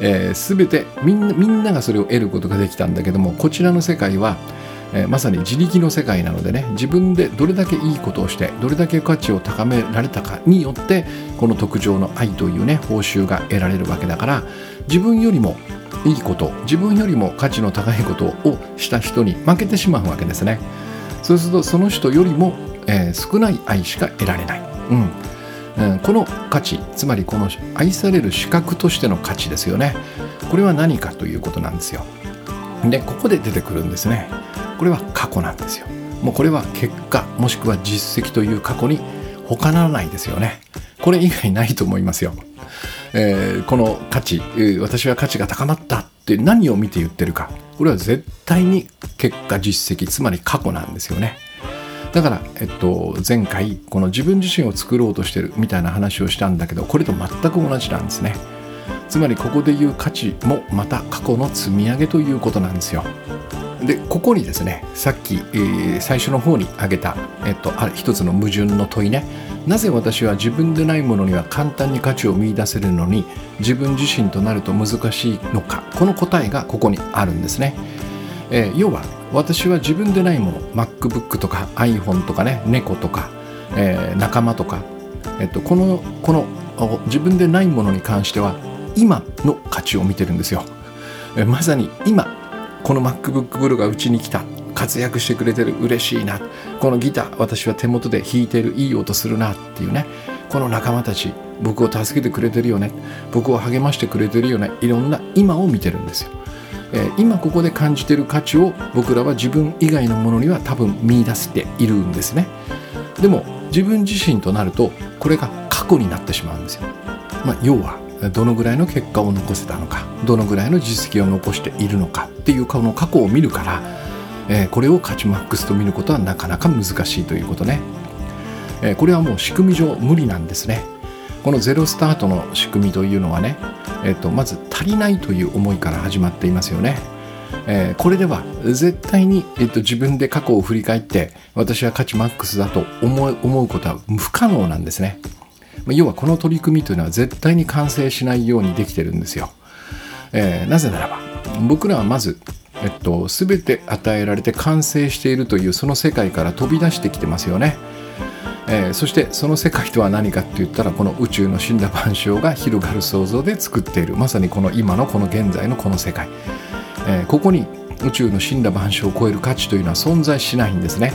[0.01, 4.37] えー、全てみんながそれを得ることができたんだけどもこちらの世界は、
[4.93, 11.05] えー、まさに自力の世界なのでね自分でどれだけいいことをしてどれだけ価値を高められたかによって
[11.37, 14.43] この特上の愛というね報酬が得られるわけだから
[14.87, 15.55] 自分よりも
[16.05, 20.59] いいこと自分よりも価値の高いことをした人に負けてしまうわけですね。
[21.21, 22.55] そうするとその人よりも、
[22.87, 24.70] えー、少ない愛しか得られない。
[24.91, 29.95] うん、この価値つまりこの愛される資格としての価値ですよね。
[30.49, 32.05] これは何かということなんですよ。
[32.85, 34.27] でここで出てくるんですね。
[34.77, 35.87] これは過去なんですよ。
[36.21, 38.99] もうこれは結果もしくは実績という過去に
[39.47, 40.61] 他ならないですよね。
[41.01, 42.33] これ以外ないと思いますよ、
[43.13, 44.39] えー、この価値
[44.79, 47.49] 私は価値が高まったって何を見て言ってるか。
[47.77, 51.37] これは絶対に結果実績つまり過去なんですよね。
[52.13, 58.35] だから、えっと、前回この自分自身を作ろうとしてるみたいな話をしたんだけどこれと全く同じなんですね。
[59.07, 63.03] つまりここで言う価値もまた過去の積み上げということなんですよ。
[63.85, 69.25] でここにですねさっき、えー、最初の方に挙げた、えっと、あ一つの矛盾の問いね。
[69.65, 73.25] なぜ私は自分でないものには簡単に価値を見いだせるのに
[73.59, 75.83] 自分自身となると難しいのか。
[75.95, 77.75] この答えがここにあるんですね、
[78.51, 79.01] えー、要は
[79.33, 83.29] 私は自分でないもの MacBook とか iPhone とかね猫とか、
[83.75, 84.83] えー、仲間とか、
[85.39, 86.45] えっと、このこの
[87.05, 88.55] 自分でないものに関しては
[88.95, 90.63] 今の価値を見てるんですよ、
[91.37, 92.27] えー、まさに今
[92.83, 94.43] この MacBook Pro がうちに来た。
[94.73, 95.75] 活躍してくれてる。
[95.79, 96.39] 嬉しいな。
[96.79, 98.73] このギター私は手元で弾いてる。
[98.73, 99.53] いい音するな。
[99.53, 100.05] っていうね。
[100.49, 102.91] この仲間たち僕を助けてくれてるよね。
[103.31, 104.71] 僕を励ましてくれてるよね。
[104.81, 106.31] いろんな今を見てるんですよ、
[106.93, 112.47] えー、今ここで感じてる価値を僕らは自分以外のものには多分見出しているんですね。
[113.21, 116.83] でも自分自身となるとこれが過去になってしまうんですよ、
[117.45, 117.97] まあ、要は
[118.33, 123.81] どのぐらいの結果を残せたのかどのぐらいの実績を残しているのかっていうこの過去を見るから、
[124.49, 127.79] えー、これを価値マックスと見ることはなかなか難しいということね、
[128.83, 130.90] えー、これはもう仕組み上無理なんですね。
[131.43, 133.57] このゼロスタートの仕組みというのはね、
[134.03, 136.97] えーと、まず足りないという思いから始まっていますよね
[137.67, 145.19] えー、これでは絶対に、えーと、自分で過去を振り返って私は価値マックスだと思う思うことは不可能なんですね。
[145.87, 149.51] 要はこの取り組みというのは絶対に完成しないようにできてるんですよ。
[150.31, 151.19] えー、なぜならば
[151.67, 152.39] 僕らはまず、
[152.83, 157.77] えっと、全て与えられて完成しているというその世界から飛び出してきてますよね。
[158.73, 164.15] えー、そしてその世界とは何かって言ったらこの宇宙の死んだ万象が広がる想像で作っている。
[164.15, 166.29] まさにこの今のこの現在のこの世界、
[167.05, 167.65] えー、ここに
[168.05, 171.11] 宇宙の死んだ万象を超える価値というのは存在しないんですね。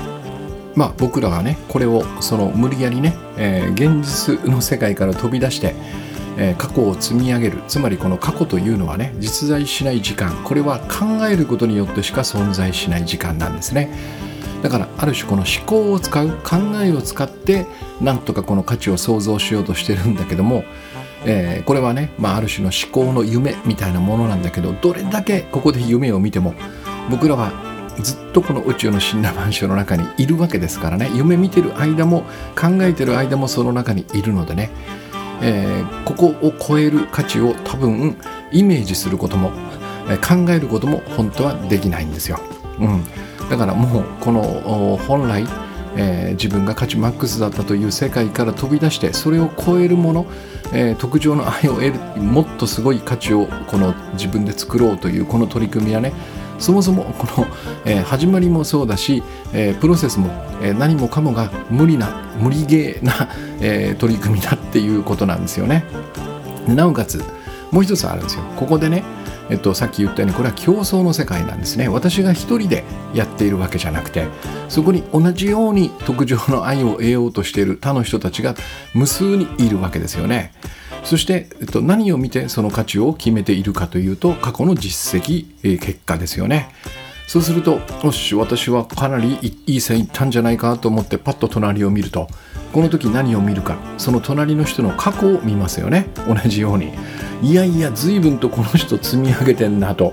[0.75, 5.75] まあ、僕らはねこれをその無理やりね、えー、現実の世界から飛び出して、
[6.37, 7.62] え、過去を積み上げる。
[7.66, 10.31] つまりこの過去というのはね実在しない時間。
[10.45, 13.88] これは考えることによってしか存在しない時間なんですね。
[14.62, 17.66] だからある種この思考を使う考えを使って
[18.01, 20.64] なんとかこの価値を想像しようとしてるんだけども
[21.29, 26.55] えー、これはね、まあ、ある種の思考の夢みたいなものなんだけどどれだけここで夢を見ても
[27.11, 27.51] 僕らは
[28.01, 31.11] ずっとこの宇宙の死んだマンションの中にいるわけですからね。
[31.14, 32.23] 夢見てる間も
[32.55, 34.71] 考えてる間もその中にいるのでね、
[35.42, 38.16] えー、ここを超える価値を多分
[38.53, 39.51] イメージすることも
[40.23, 42.38] 考えることも本当はできないんですよ、
[42.79, 43.05] うん、
[43.51, 44.43] だからもうこの
[45.07, 45.47] 本来
[45.97, 50.27] えー、自分が価値マックスだったという世界から飛び出してそれを超えるもの、
[50.73, 56.13] えー、特上の愛を得るもっとすごい価値をこの自分で作ろうというこの取り組みはね
[56.59, 57.47] そもそもこの、
[57.85, 60.29] えー、始まりもそうだし、えー、プロセスも、
[60.63, 63.31] えー、何もかもが無理な無理ゲーな、
[63.61, 65.85] え取り組みだっていうことなんですよね。
[66.67, 67.23] なおかつ
[67.71, 68.43] もう一つあるんですよ。
[68.57, 69.05] ここでね、
[69.49, 71.89] えっと、さっき言ったようにこれは競争の世界なんですね。
[71.89, 74.27] 私が一人でやっているわけじゃなくて
[74.69, 78.55] そこに同じように特上の愛を得ようとしている他の人たちが
[78.95, 80.53] 無数にいるわけですよね。
[81.05, 86.71] そして、えっと、何を見てその価値を決めているかというと過去の実績、えー、結果ですよね。
[87.29, 92.29] そうするとよし私はかなりいい線いったんじゃないかと思ってパッと隣を見ると
[92.77, 96.11] この時何を見るかその隣の人の過去を見ますよね。
[96.29, 96.93] 同じように。
[97.41, 100.12] いやいや随分とこの人積み上げてんなと。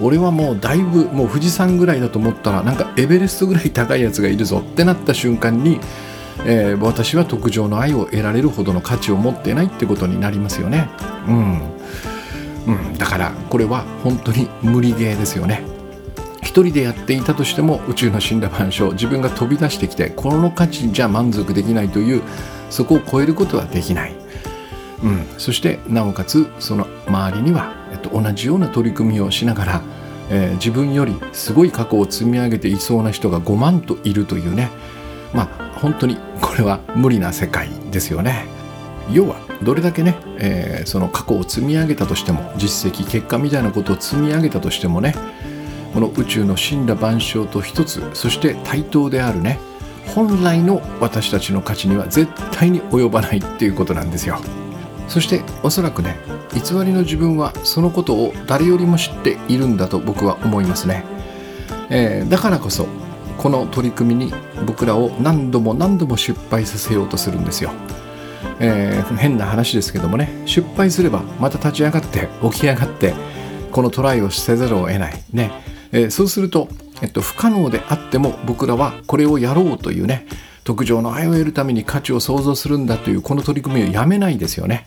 [0.00, 5.80] 俺はもうだいぶもう富士山ぐらいだと思ったらなんかエベレストぐらい高いやつがいるぞってなった瞬間に
[6.46, 10.88] えー、私は特上の愛を得られるほどの価値を持ってないってことになりますよね。
[11.26, 11.60] うん、
[12.68, 15.77] うん、だからこれは本当に無理ゲーですよね。
[16.58, 22.22] 一人でやっていたとしても宇宙の死んだ万象自分が飛び出してきてこの価値じゃ満足できないという
[22.68, 24.14] そこを超えることはできない。
[25.04, 29.82] うん、そしてなおかつその周りには、えっと、同じような取り組みをしながら、
[30.30, 34.68] えー、自分よりすごい過去を積み上げていそうな人が5万といるというね
[35.32, 38.46] まあ本当にこれは無理な世界ですよね。
[39.12, 45.14] 要はどれだけね、えー、その過去を積み上げたとしても実績結果みたいなことを積み上げたとしてもね
[45.92, 49.58] この宇宙の死んだ万象と一つそして対等であるね。
[50.14, 54.38] 本来の私たちの価値には絶対に及ばないっていうことなんですよ。
[55.06, 56.16] そしておそらくね
[56.52, 61.04] 偽りの自分はそのことを誰よりも知っているんだと僕は思いますね、
[61.88, 62.86] えー、だからこそ
[63.38, 64.34] この取り組みに
[64.66, 67.70] 僕らを何度も何度も失敗させようとするんですよ。
[68.60, 73.14] えー、変な話ですけどもね失敗すればまた立ち上がって起き上がって
[73.70, 75.22] このトライをせざるを得ない。
[75.32, 75.52] ね、
[75.92, 76.68] えー、そうすると、
[77.02, 80.26] えっと、不可能であっても僕らはこれをやろうというね
[80.64, 84.86] 特上の愛を得るために価値を創造するんだというこの取り組みをやめないですよね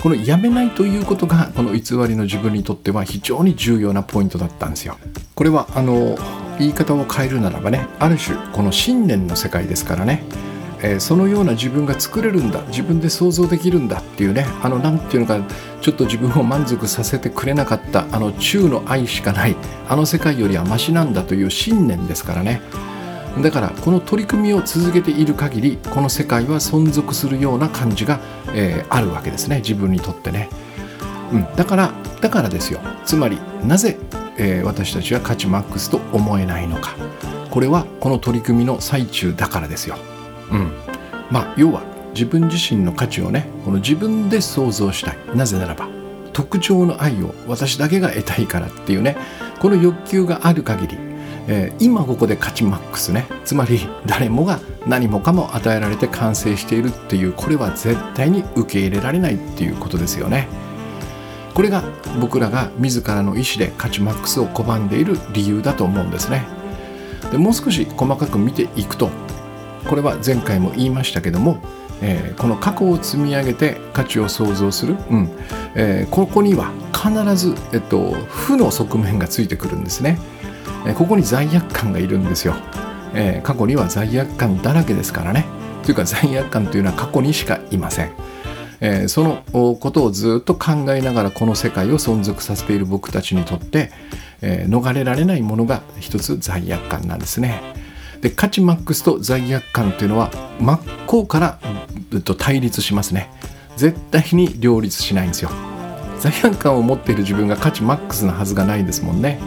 [0.00, 4.96] このやめないということがこの偽りの自分にとっては非常に重要なポイントだったんですよ。
[5.34, 6.16] これはあの
[6.58, 10.22] 言い方を変えるならばねある種この信念の世界ですからね、
[10.82, 15.40] えー、そのような自分が作れるんだ自分で想像できるんだっていうねあの何ていうのか
[15.80, 19.56] ちょっと自分を満足させてくれなかったあの中の愛しかない
[19.88, 22.60] あの世界よりはマシなんだという信念ですからね。
[23.42, 28.18] だからこの取り組みを続けている限りこの世界は存続するような感じが、
[28.52, 30.48] えー、あるわけですね自分にとってね、
[31.32, 32.80] うん、だからだからですよ。
[33.04, 33.96] つまりなぜ、
[34.38, 36.96] えー、私たちは価値マックスと思えないのか。
[37.50, 39.96] これはこの取り組みの最中だからですよ、
[40.50, 40.72] うん、
[41.30, 41.82] まあ要は
[42.12, 45.16] 自分自身の価値をねこの自分で想像したい。
[45.34, 45.88] なぜならば
[46.32, 49.16] 特徴の愛を私だけが得たいからっていうね
[49.60, 51.08] この欲求がある限り
[51.50, 53.26] えー、今ここで勝ちマックスね。
[53.44, 60.46] つまり誰もが何もかも与えられて完成しているっていうこれは絶対に受け入れられないっていうことですよね。
[61.54, 61.82] これが
[62.20, 66.44] 僕らが自らの意思で勝ちマックスを拒んでいる理由だと思うんですね。
[67.32, 69.10] でもう少し細かく見ていくと
[69.86, 71.58] これは前回も言いましたけども
[72.00, 75.30] えー、この過去を積み上げて価値を創造する、うん。
[75.74, 80.16] えー、ここには必ず、えっと、負の側面がついてくるんですね。
[80.86, 82.54] えここに罪悪感がいるんですよ、
[83.14, 85.44] えー、過去には罪悪感だらけですからね。
[85.82, 88.12] というか罪悪感というのは過去にしかいません、
[88.80, 89.42] えー、その
[89.76, 93.90] ことをずっと考えながらこの世界を存続させている僕たちにとって、
[94.42, 97.62] えー、逃れられないものが一つ罪悪感なんですね。
[98.20, 101.58] で価値マックスと罪悪感というのは真っ向から
[102.12, 103.30] うんと対立しますね。
[103.76, 105.50] 絶対に両立しないんですよ。
[106.18, 109.38] 罪悪感を持っている自分が価値マックスなはずがないですもんね。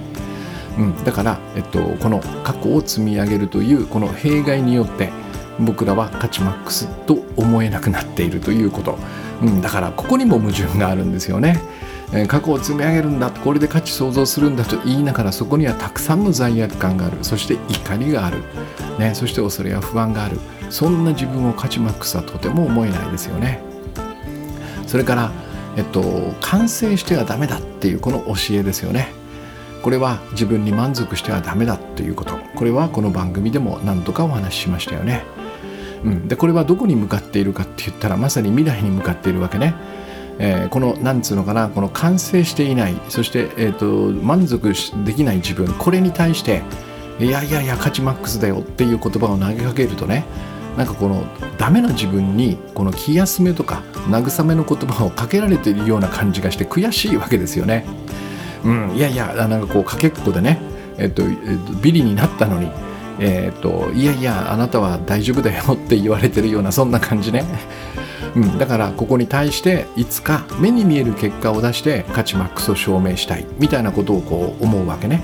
[0.78, 5.10] うん、だから、えっと、この過去を積み上げるというこの弊害によって
[5.60, 8.98] 僕らは価値マックスと思えなくなっているということ、
[9.42, 11.60] うん、だからここにも矛盾があるんですよね。
[12.14, 17.18] えー、過去を積み上げるんだこれで価値創造するんだと言いながらそこにはたくさんの罪悪感がある。
[17.22, 18.44] そして怒りがある、
[19.00, 20.40] ね、そして恐れや不安がある。
[20.70, 23.62] そんな自分を価値マックスはとても思えないですよね。
[24.88, 25.32] それから、
[25.78, 29.10] えっと、完成してはダメだっていうこの教えですよね。
[29.82, 32.38] これは自分に満足してはダメだということ。
[32.56, 35.24] これはこの番組でも何度かお話ししましたよね、
[36.04, 39.74] うん、でこれはどこに向かっているかって言ったらまさに未来に向かっているわけね。
[40.40, 43.86] えー、このなんつうのかなこの完成していないそして、えーと、
[44.24, 44.74] 満足
[45.06, 46.64] できない自分これに対して
[47.20, 50.26] いやいやいや価値マックスだよっていう言葉を投げかけるとね
[50.78, 51.24] なんかこの
[51.58, 57.86] ダメな自分にこの気休めとか慰めの言葉をかけられているような感じがして悔しいわけですよね。
[58.64, 60.62] うん、いやいやなんかこうかけっこでね、
[60.98, 62.72] えっと、えっと、ビリになったのに、
[63.20, 67.44] えっと、いやいやあなたは大丈夫だよって言われてるようなそんな感じね。
[68.36, 75.22] うん、だからここに対していつか目に見える結果を出して価値マックスを証明したいみたいなことをこう思うわけね。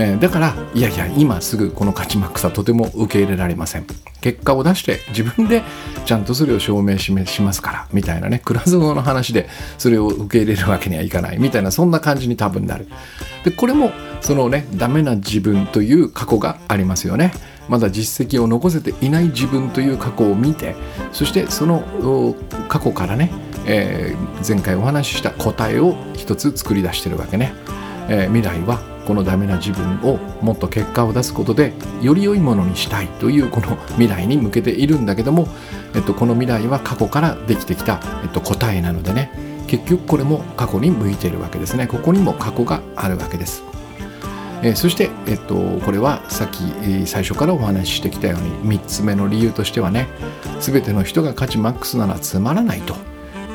[0.00, 3.86] えー、だからいやいや今すぐこの価値マックスはとても受け入れられません。
[4.20, 5.64] 結果を出して自分で
[6.04, 12.86] ちゃんとそれを証明しますからみたいなね倉園の話でそれを受け入れるわけにはいかないみたいなそんな感じに多分なる。
[13.44, 17.32] でこれもそのねダメな自分という過去がありますよね。
[17.68, 20.74] まだ実績を残せていない自分という過去を見て
[21.12, 22.34] そしてその
[22.68, 23.30] 過去からね、
[23.66, 27.52] えー、前回お話しした答えを一つ作り出してるわけね、
[28.08, 35.48] えー、未来はこのダメな自分をもっと結果を出すことでより良いものにしたいというこの未来に向けているんだけども、
[35.94, 39.30] えっと、この未来は過去からできてきた、えっと、答えなのでね。
[39.66, 41.86] 結局これも過去に向いているわけですね。
[41.86, 43.62] ここにも過去があるわけです。
[44.62, 50.06] えー、そして、えっと、これはさっき、最初からお話ししてきたように3つ目の理由としてはね
[50.60, 52.94] 全ての人が価値マックスならつまらないと。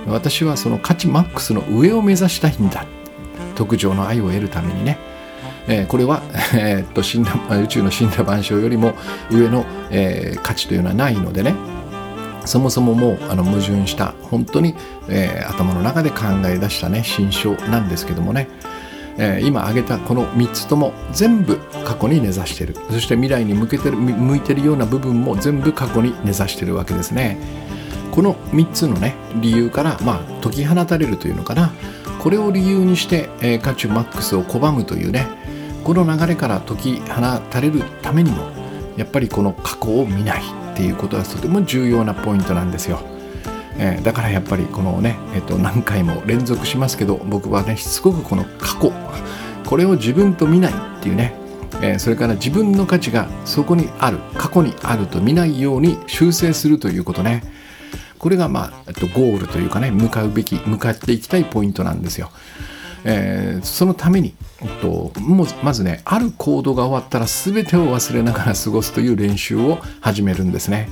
[0.08, 2.86] 私はその価値マックスの上を目指したいんだ。
[3.54, 5.13] 特上の愛を得るためにね。
[5.68, 6.22] えー、これは、
[6.56, 8.94] えー、っと死んだ 宇宙の死んだ万象よりも
[9.32, 11.56] 上の、えー、価値というのはないのでね。
[12.46, 14.76] そもそももうあの矛盾した本当に、
[15.08, 18.50] え、頭の中で考え出したね心象なんですけどもね、
[19.18, 22.76] え、今挙げたこの3つとも全部過去に根ざしてる。
[22.92, 27.38] そして未来に向けてる向いてるような部分も全部過去に根ざしてるわけですね。
[28.12, 31.72] この3つのね理由からまあ解き放たれるというのかな。
[32.20, 35.28] これを理由にして、えー、価値マックスを拒むというね
[35.84, 38.50] この流れから解き放たれるためにも
[38.98, 40.42] やっぱりこの過去を見ない
[40.74, 43.02] っていうことはとても重要なポイントなんですよ。
[43.78, 48.92] えー、だからやっぱりこのね、えー、と何回も連続しますけど僕はねしつこくこの過去
[49.66, 51.34] これを自分と見ないっていうね、
[51.82, 57.44] えー、それから自分の価値がそこにある過去にあると見ないように修正するということね
[58.20, 62.30] これがまあ、えっと、ゴールというかね向かうべき向かっていきたいポイントなんですよ、
[63.06, 70.90] えー、そのために、えっと、もまずねある行動が終わったら全てを忘れながら過ごすという練習を始めるんですね。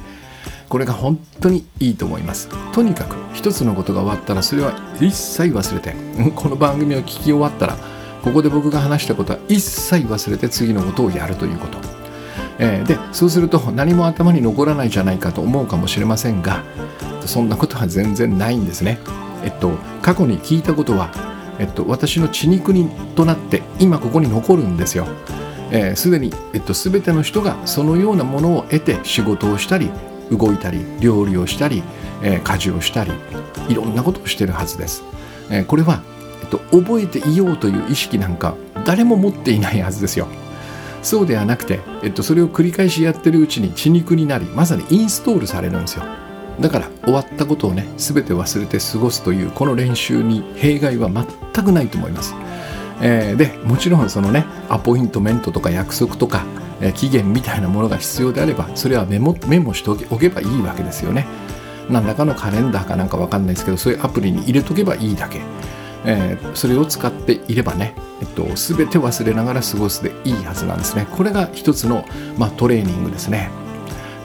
[0.69, 2.47] これが本当にいいと思います。
[2.71, 5.93] とにかく一つのことが終わったらそれは一切忘れて
[6.33, 7.75] この番組を聞き終わったら
[8.23, 11.77] ここで僕が話したことは一切忘れて次のことをやるということ、
[12.59, 16.63] えー、でそうすると何も頭に残らないじゃないかと思うかもしれませんが
[17.25, 18.99] そんなことは全然ないんですね。
[19.43, 21.11] えっと過去に聞いたことは
[21.59, 25.07] えっと、私の血肉にとなって今ここに残るんですよ。
[25.95, 29.89] す、で、に、えっと、全ての人がそのようなものを得て仕事をしたり
[30.29, 31.83] 動いたり料理をしたり、
[32.23, 33.11] えー、家事をしたり
[33.69, 35.03] いろんなことをしてるはずです。
[35.49, 36.01] えー、これは、
[36.41, 40.27] えっと、覚えていようという意識なんか誰も持っていないはずですよ。
[41.03, 46.03] そうではなくて、えっと、それを繰り返しやってるうちに血肉になりまさにインストールされるんですよ。
[46.61, 52.35] だから終わったことをね全て忘れて過ごすというこの練習に弊害は全くないと思います。
[53.03, 56.45] えー、でもちろんそのねアポイントメントとか約束とか、
[56.79, 61.25] えー、期限みたいなものが必要であればそれはメモメモしておけばいいわけですよね。
[61.89, 65.41] 何らかのカレンダーかなんか分かんないですけどそういうアプリに入れとけばいいだけ、
[66.05, 71.07] えー、それを使っていればね、えっと、全て忘れながら過ごすでいいはずなんですね。
[71.11, 72.05] これが一つの、
[72.37, 73.49] まあ、トレーニングですね。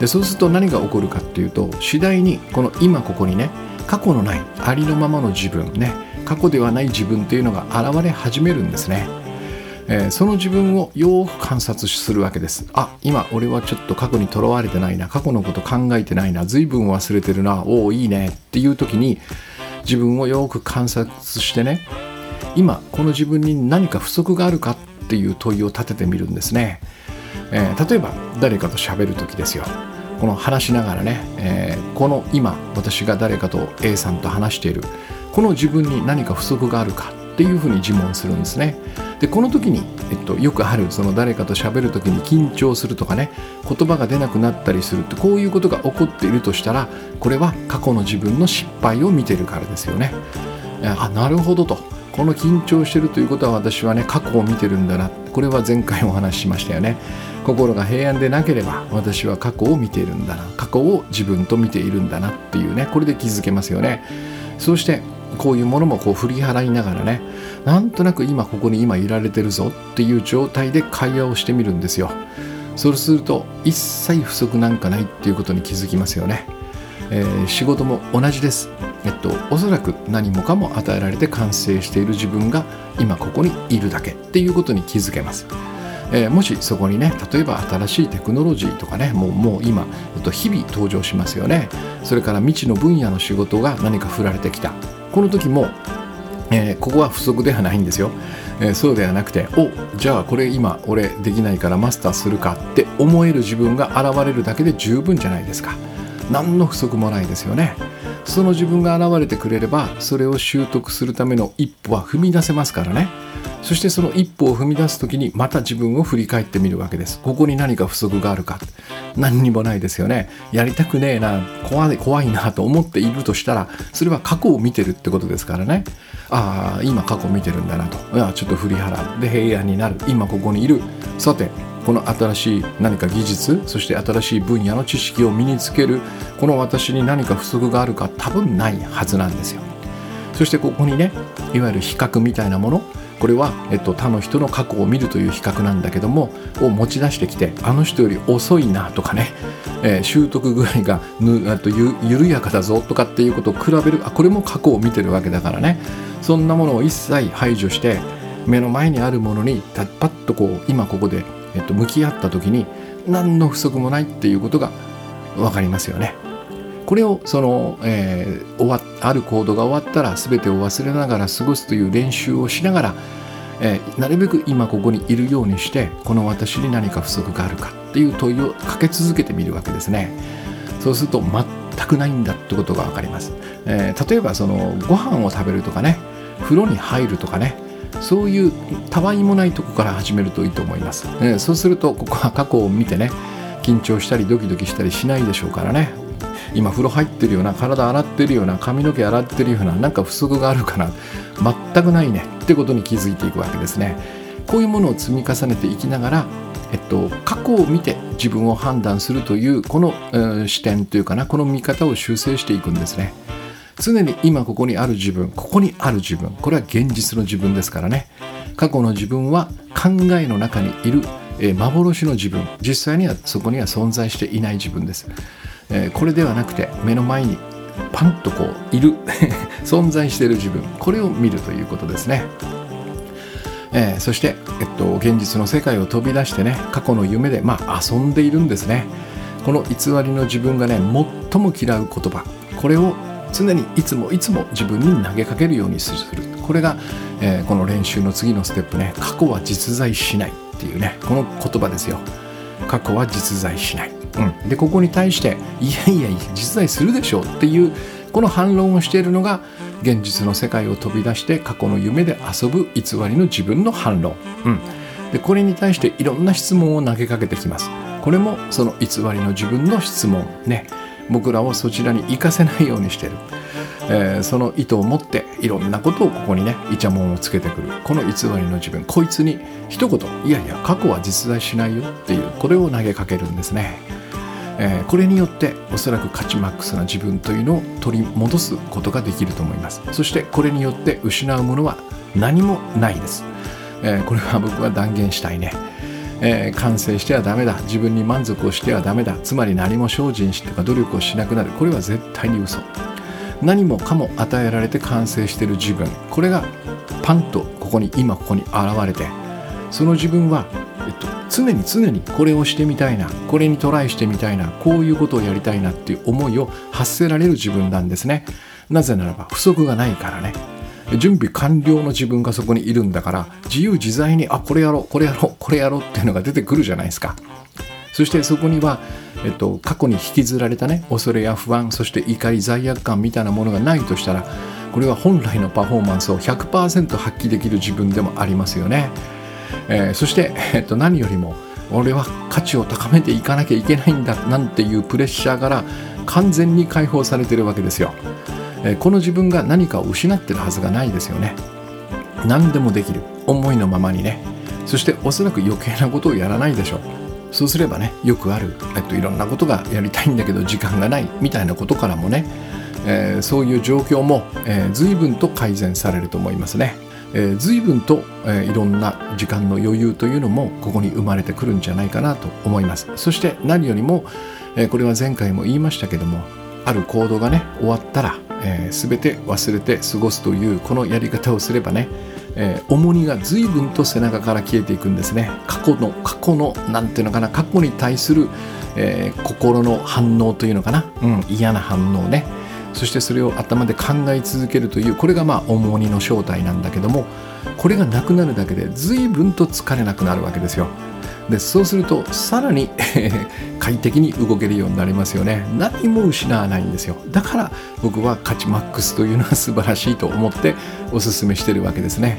[0.01, 3.51] でそうすると何が起こるかっていうと次第にこの今ここにね
[3.87, 5.93] 過去のないありのままの自分ね
[6.25, 9.07] 過去ではない自分っていうのが現れ始めるんですね、
[9.87, 12.69] えー、その自分をよく観察するわけです。
[12.73, 19.21] あ今俺はちょっと過去にとらわれてないな過去のこと考えてないな随分忘れてるなおおいいねっていう時に
[19.85, 21.87] 自分をよく観察してね
[22.57, 24.77] 今この自分に何か不足があるかっ
[25.09, 26.81] ていう問いを立ててみるんですね、
[27.53, 29.65] えー、例えば誰かと喋る時ですよ
[30.21, 34.83] この話しながらね、えー、この今私が誰かと A さんと話している
[35.33, 38.79] この自分に何か不足があるかっていうふうに自問するんですね。
[39.21, 43.31] でこの時に、えっと、よくあるその誰かと喋る時に緊張するとかね
[43.69, 46.89] 言葉が出なくなったりするってこういうことが起こっているとしたら
[47.21, 50.13] これは過去の自分の失敗を見てるからですよね。
[50.99, 51.79] あなるほどと
[52.13, 56.97] この緊張してるということは私はね過去を見てるんだなこれは前回お話ししましたよね。
[57.47, 64.03] 心が平安でなければ私は過去を見ているんだな過去を自分と見ているんだなっていうねこれで気づけますよね。
[64.59, 65.01] そして
[65.39, 67.21] こういうものもこう振り払いながらね
[67.65, 72.11] なんとなく今ここに今いられてるぞっていう状態で会話をしてみるんですよ。
[72.75, 76.47] そうすると一切不足なんかないっていうことに気づきますよね、
[77.11, 78.71] えー、仕事も同じです。
[79.05, 82.65] えっとおそらく何もかも与えられて完成している自分が
[82.99, 85.47] 今ここにいるだけっていうことに気づけます。
[86.13, 89.87] えー、もしそこにね例えば新しいテクノロジーとかねもうもう今、
[90.23, 91.69] と、日々登場しますよね。
[92.05, 94.73] それから未知の分野の仕事が何か振られてきた。
[95.13, 95.69] この時も、
[96.51, 98.11] えー、ここは不足ではないんですよ、
[98.61, 105.75] えー、そうではなくておじゃあこれ今俺できないからマスターするかって思える自分が現れるだけで十分じゃないですか。
[106.31, 107.75] 何の不足もないですよね。
[108.25, 113.09] その自分が現れてくれればそれを習得するための一歩は踏み出せますからね。
[113.63, 117.21] そしてその一歩を踏み出す時にまた自分を振り返ってみるわけです。
[117.21, 118.59] ここに何か不足があるか。
[119.17, 120.29] 何にもないですよね。
[120.53, 125.85] やりたくねえな怖い怖いなと思っているとしたらそれは過去を見てるってことですからね。
[126.31, 128.17] ああ今過去見てるんだなと。
[128.17, 129.21] いやちょっと振り払う。
[129.21, 129.97] で平安になる。
[130.07, 130.81] 今ここにいる。
[131.19, 131.49] さて
[131.87, 136.01] この新しい何か技術そして新しい分野の知識を身につける
[136.41, 139.61] この私に何か不足があるか多分ないはずなんですよ。
[140.35, 141.13] そしてここにね
[141.55, 142.83] いわゆる比較みたいなもの
[143.21, 146.31] これは、えっと、他の人の過去を見るという比較なんだけども
[146.61, 149.29] を持ち出してきてあの人より遅いなとかね、
[149.83, 155.79] えー、習得具合がぬとゆ緩やかだぞとかっていうことを比べるあこれも過去を見てるわけだからね。
[156.21, 158.01] そんなものを一切排除して
[158.47, 161.25] 目の前にあるものにパッとこう今ここで、
[161.57, 162.67] えっと、向き合った時に
[163.09, 164.71] 何の不足もないっていうことが
[165.37, 166.15] 分かりますよね。
[166.87, 172.95] これをその、えー、終わある行動が終わったら全てを忘れながら過ごすという練習をしながら、
[173.61, 180.11] えー、なるべく今ここにいるようにしてこの私に何か不足があるかっていう問いをかけ続けてみるわけですね。
[180.81, 183.33] そうすると全くないんだってことが分かります。
[183.67, 185.99] えー、例えばそのご飯を食べるとかね
[186.43, 187.66] 風呂に入るとかね
[188.01, 188.53] そういう
[188.91, 191.09] たわいもないとこから始めるといいと思います。
[191.21, 193.11] え、そうするとここは過去を見てね
[193.63, 195.91] 緊張したりドキドキしたりしないでしょうからね。
[196.55, 200.91] 今風呂入ってるような体洗ってるような髪の毛洗ってるようななんか不足があるかな。
[201.75, 202.25] 全くないね。
[202.43, 203.97] ってことに気づいていくわけですね。
[204.47, 206.27] こういうものを積み重ねていきながら
[206.73, 213.13] えっと、過去を見て自分を判断するというこの、えー、視点というかなこの見方を修正していくんですね。
[213.79, 218.09] 常に今ここにある自分ここにある自分これは現実の自分ですからね。
[218.57, 221.03] 過去の自分は考えの中にいる、
[221.39, 225.07] えー、幻の自分実際にはそこには存在していない自分です、
[225.71, 227.37] えー、これではなくて目の前に
[227.93, 228.95] パンとこういる
[229.65, 232.25] 存在している自分これを見るということですね。
[233.73, 238.87] えー、そして、えっと、現実の世界を飛び出してね過去の夢で、まあ、遊んでいるんですね。
[239.45, 240.81] この偽りの自分がね
[241.31, 242.25] 最も嫌う言葉
[242.57, 242.95] これを
[243.33, 246.23] 常にいつもいつも自分に投げかけるようにする。
[246.47, 246.77] これが、
[247.21, 248.95] えー、この練習の次のステップね。
[248.99, 250.31] 過去は実在しない。
[250.31, 250.97] っていうね。
[251.07, 251.99] この言葉ですよ。
[252.67, 257.25] 過去は実在しない、うん、でここに対していやいや実在するでしょう。
[257.25, 257.73] っていう
[258.13, 259.41] この反論をしているのが
[259.83, 264.61] 現実の世界を飛び出して過去の夢で遊ぶ偽りの自分の反論、うん、
[265.13, 267.71] でこれに対していろんな質問を投げかけてきます。
[268.03, 270.67] これもその偽りの自分の質問ね。
[271.11, 273.13] 僕らをそちらに行かせないようにしてる、
[273.89, 277.69] えー、その意図を持っていろんなことをここにねイチャモンをつけてくる。
[277.85, 278.85] この偽りの自分。
[278.85, 279.39] こいつに
[279.69, 283.79] 一言いやいや過去は実在しないよっていうこれを投げかけるんですね、
[284.59, 289.83] えー、これによっておそらく価値マックスな自分というのを取り戻すことができると思います。
[289.93, 291.77] そしてこれによって失うものは
[292.15, 293.25] 何もないです、
[293.83, 295.53] えー、これは僕は断言したいね。
[296.21, 297.55] えー、完成してはダメだ。
[297.63, 299.17] 自分に満足をしてはダメだ。
[299.23, 301.51] つまり何も精進してか努力をしなくなる。
[301.51, 302.59] これは絶対に嘘。
[303.43, 305.87] 何もかも与えられて完成している自分。
[306.11, 306.45] これが
[307.03, 308.55] パンとここに今ここに現
[308.87, 309.07] れて。
[309.71, 310.47] その自分は、
[310.87, 313.11] えっと、常に常にこれをしてみたいな。
[313.29, 314.49] これにトライしてみたいな。
[314.49, 318.25] こういうことをやりたいなっていう思いを発せられる自分なんですね。
[318.71, 320.56] なぜならば不足がないからね。
[320.99, 327.17] 準備完了の自分がそこにいるんだから自由自在にあこれやろうこれやろうこれやろうっていうのが出てくるじゃないですか。
[327.97, 328.79] そしてそこには、
[329.25, 334.27] えっと、過去に引きずられたね恐れや不安そして怒り罪悪感みたいなものがないとしたら
[334.71, 338.91] これは本来のパフォーマンスを100%発揮できる自分でもありますよね、
[339.71, 341.37] えー、そして、えっと、何よりも
[341.73, 345.65] 俺は価値を高めていかなきゃいけないんだなんていうプレッシャーから
[346.05, 347.95] 完全に解放されてるわけですよ。
[348.75, 351.35] この自分が何かを失ってるはずがないですよね。
[352.27, 353.03] 何でもできる。
[353.27, 354.19] 思いのままにね。
[354.67, 356.81] そしておそらく余計なことをやらないでしょう。
[357.31, 361.09] そうすればねよくある、えっと、いろんなことがやりたいんだけど時間がない。
[361.21, 362.25] みたいなことからもね、
[362.87, 366.75] えー、そういう状況も、えー、随分と改善されると思いますね、
[367.13, 372.89] えー、随分と、えー、いろんな時間の余裕というのもここに生まれてくるんじゃないかなと思います。
[372.97, 374.05] そして何よりも、
[374.57, 376.21] えー、これは前回も言いましたけども
[376.65, 381.89] ある行動がね終わったらえー、全て忘れて過ごすというこのやり方をすればね、
[382.37, 385.31] えー、重荷が随分と背中から消えていくんですね。
[385.47, 388.29] 過去の過去の何ていうのかな過去に対する、
[388.77, 392.25] えー、心の反応というのかな、うん、嫌な反応ね。
[392.73, 397.07] そしてそれを頭で考え続けるというこれがまあ重荷の正体なんだけども
[397.57, 400.67] これがなくなるだけで随分と疲れなくなるわけですよ。
[401.31, 402.71] でそうするとさらに
[403.59, 405.45] 快適に動けるようになりますよね。
[405.59, 406.97] 何も失わないんですよ。
[407.11, 407.53] だから
[407.83, 410.55] 僕は価値マックスというのは素晴らしいと思って
[410.93, 412.19] おすすめしてるわけですね。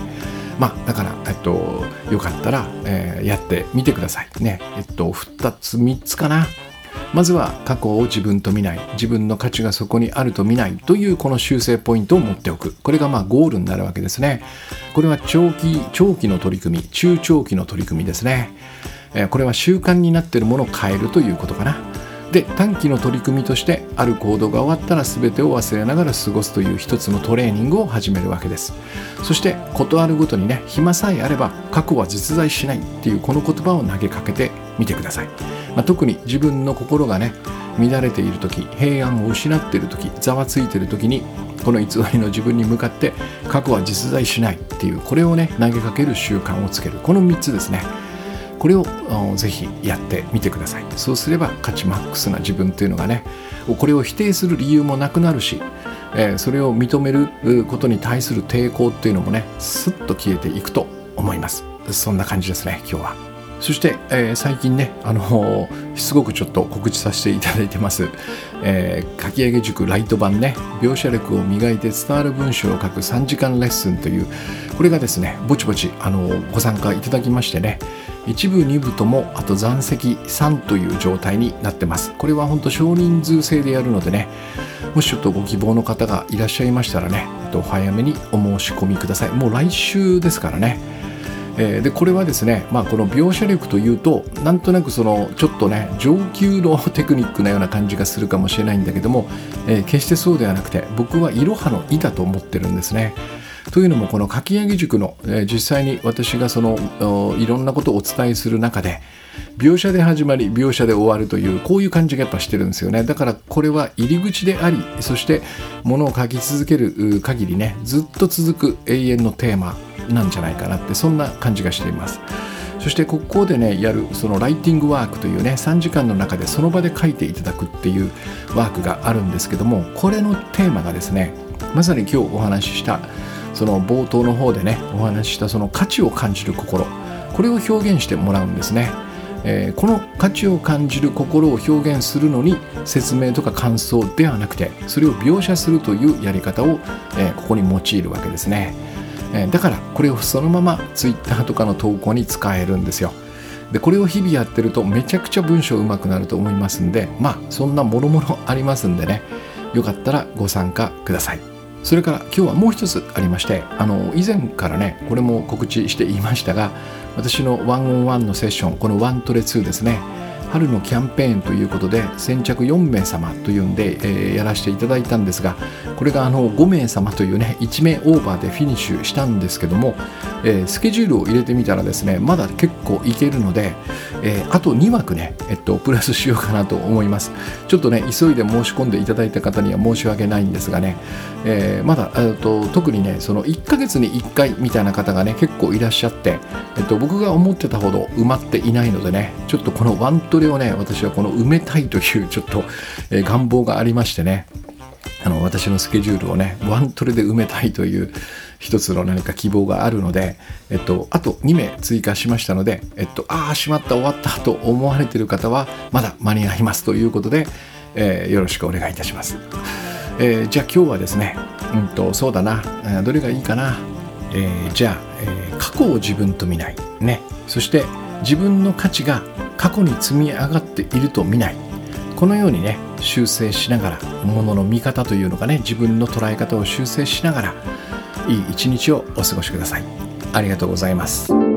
[0.60, 4.30] まあだからえっとよかったら、えー、やってみてください。
[4.42, 4.60] ね。
[4.78, 6.48] えっと2つ3つかな。
[7.14, 8.80] まずは過去を自分と見ない。
[8.94, 10.78] 自分の価値がそこにあると見ない。
[10.86, 12.76] というこの修正ポイントを持っておく。
[12.84, 14.42] これがまあゴールになるわけですね。
[14.94, 18.50] これは長期長期の取り組み中長期の取り組みですね。
[19.30, 21.78] これは習慣になっているものを変えるということかな。
[22.32, 28.74] で短期の取り組みとしてある行動が終わったら全てを忘れながら過ごすという一つのトレーニングを始めるわけです。
[29.24, 35.28] そして事あるごとにね暇さえあれば過去は実在しないっていうこの言葉を投げかけてみてください、
[35.76, 37.34] まあ、特に自分の心がね
[37.80, 41.24] 乱れている時平安を失っている時ざわついている時に
[41.64, 43.14] この偽りの自分に向かって
[43.48, 47.00] 過去は実在しないっていうこれをね投げかける習慣をつける。
[47.00, 47.82] この3つですね。
[48.60, 48.86] これを
[49.36, 50.86] ぜひやってみてください。
[50.96, 53.24] そうすれば価値マックスな自分っていうのがね
[53.78, 55.62] これを否定する理由もなくなるし、
[56.16, 61.64] えー、それを認めることに対する抵抗っていうのもねスッと消えていくと思います。
[61.92, 63.38] そんな感じですね今日は。
[63.60, 68.10] そして、えー、最近ね、あのー、すごくちょっと告知させていただいてます、
[68.64, 74.28] えー、書き上げ塾ライト版ね、描写力を磨いて伝わる文章を書く3時間レッスンという、
[74.78, 77.80] これがですね、ぼちぼち、あの、ご参加いただきましてね、
[78.28, 82.14] 1部2部ともあと残席3という状態になってます。
[82.18, 84.28] これは本当少人数制でやるのでね
[84.94, 89.30] もしちょっとご希望の方がいらっしゃいましたらねお早めにお申し込みください。
[89.32, 90.80] もう来週ですからね。
[91.60, 99.28] えー、でこれはですね、まあ、この描写力というとなんとなくそのちょっとね上級のテクニックなような感じがするかもしれないんだけども、
[99.68, 103.16] えー、決してそうではなくて僕はいろはの「い」だと思ってるんですね。
[103.72, 106.78] というのもこのかき上げ塾の、えー、実際に私がその
[107.38, 109.02] いろんなことをお伝えする中で
[109.58, 113.04] 描写で始まり描写で終わるというこういう感じがやっぱしてるんですよね。
[113.04, 115.42] だからこれは入り口でありそして
[115.84, 119.76] ものを書き続ける限りねずっと続く永遠のテーマ
[120.10, 122.20] なんじゃないかなってそんな感じがしています。
[122.80, 128.12] そしてここでねやるそのライティングワークというね3時間の中でその場で書いていただくっていう
[128.56, 131.34] ワークがあるんですけどもこれのテーマがですね
[131.76, 133.00] まさに今日お話しした
[133.58, 136.86] その冒頭の方でねお話ししたその価値を感じる心。
[137.34, 138.90] これを表現してもらうんですね、
[139.44, 146.80] えー、この価値を感じる心を表現するのに説明とか感想ではなくてそれを描写するというやり方を、
[147.18, 148.74] えー、ここに用いるわけですね。
[149.34, 153.12] えー、だからこれをそのまま Twitter とかの投稿に使えるんですよ。
[153.72, 159.22] でこれを日々やってるとめちゃくちゃ文章うまくなると思いますんでまあそんなもろもろありますんでね
[159.74, 161.57] よかったらご参加ください。
[161.88, 166.70] それから今日はもう一つありましてあの以前からねこれも告知していましたが
[167.16, 170.17] 私のワンオンワンのセッションこのワントレ2ですね。
[170.52, 175.56] 春のキャンペーンということで先着4名様というんで、えー、やらせていただいたんですが
[175.98, 179.96] これがあの5名様というね1名オーバーでフィニッシュしたんですけども、
[180.44, 183.74] えー、スケジュールを入れてみたらですねまだ結構いけるので、
[184.24, 187.32] えー、あと2枠ね、えっと、プラスしようかなと思います。
[187.68, 190.98] ちょっとね急いで申し込んでいただいた方には申し訳ないんですがね、
[191.46, 196.40] え、まだ、えっと、特にねその1ヶ月に1回みたいな方がね結構いらっしゃって、
[196.78, 202.64] えっと、僕が思ってたほど埋まっていないのでねちょっとこのワントレをね私はこの埋めたいというちょっと、
[203.10, 204.48] えー、願望がありましてね。
[205.24, 208.14] あの私のスケジュールをねワントレで埋めたいという
[208.60, 210.36] 一つの何か希望があるので、
[210.70, 217.48] えっと、あと2名追加しましたので、えっと、ああしまった終わったと思われてる方はまだ間に合いますということで、
[217.96, 219.38] えー、よろしくお願いいたします、
[220.20, 221.36] えー、じゃあ今日はですね、
[221.74, 222.64] うんと、そうだな、
[223.04, 223.78] どれがいいかな、
[224.34, 226.76] えー、じゃあ、え過去を自分と見ない。
[227.00, 227.22] ね。
[227.48, 227.84] そして
[228.22, 229.22] 自分の価値が
[229.58, 231.56] 過去に積み上がっていると見ない。
[232.16, 237.54] このようにね修正しながらものの見方というのがね自分の捉え方を修正しながら
[238.28, 239.84] いい一日をお過ごしください。
[240.34, 241.57] ありがとうございます。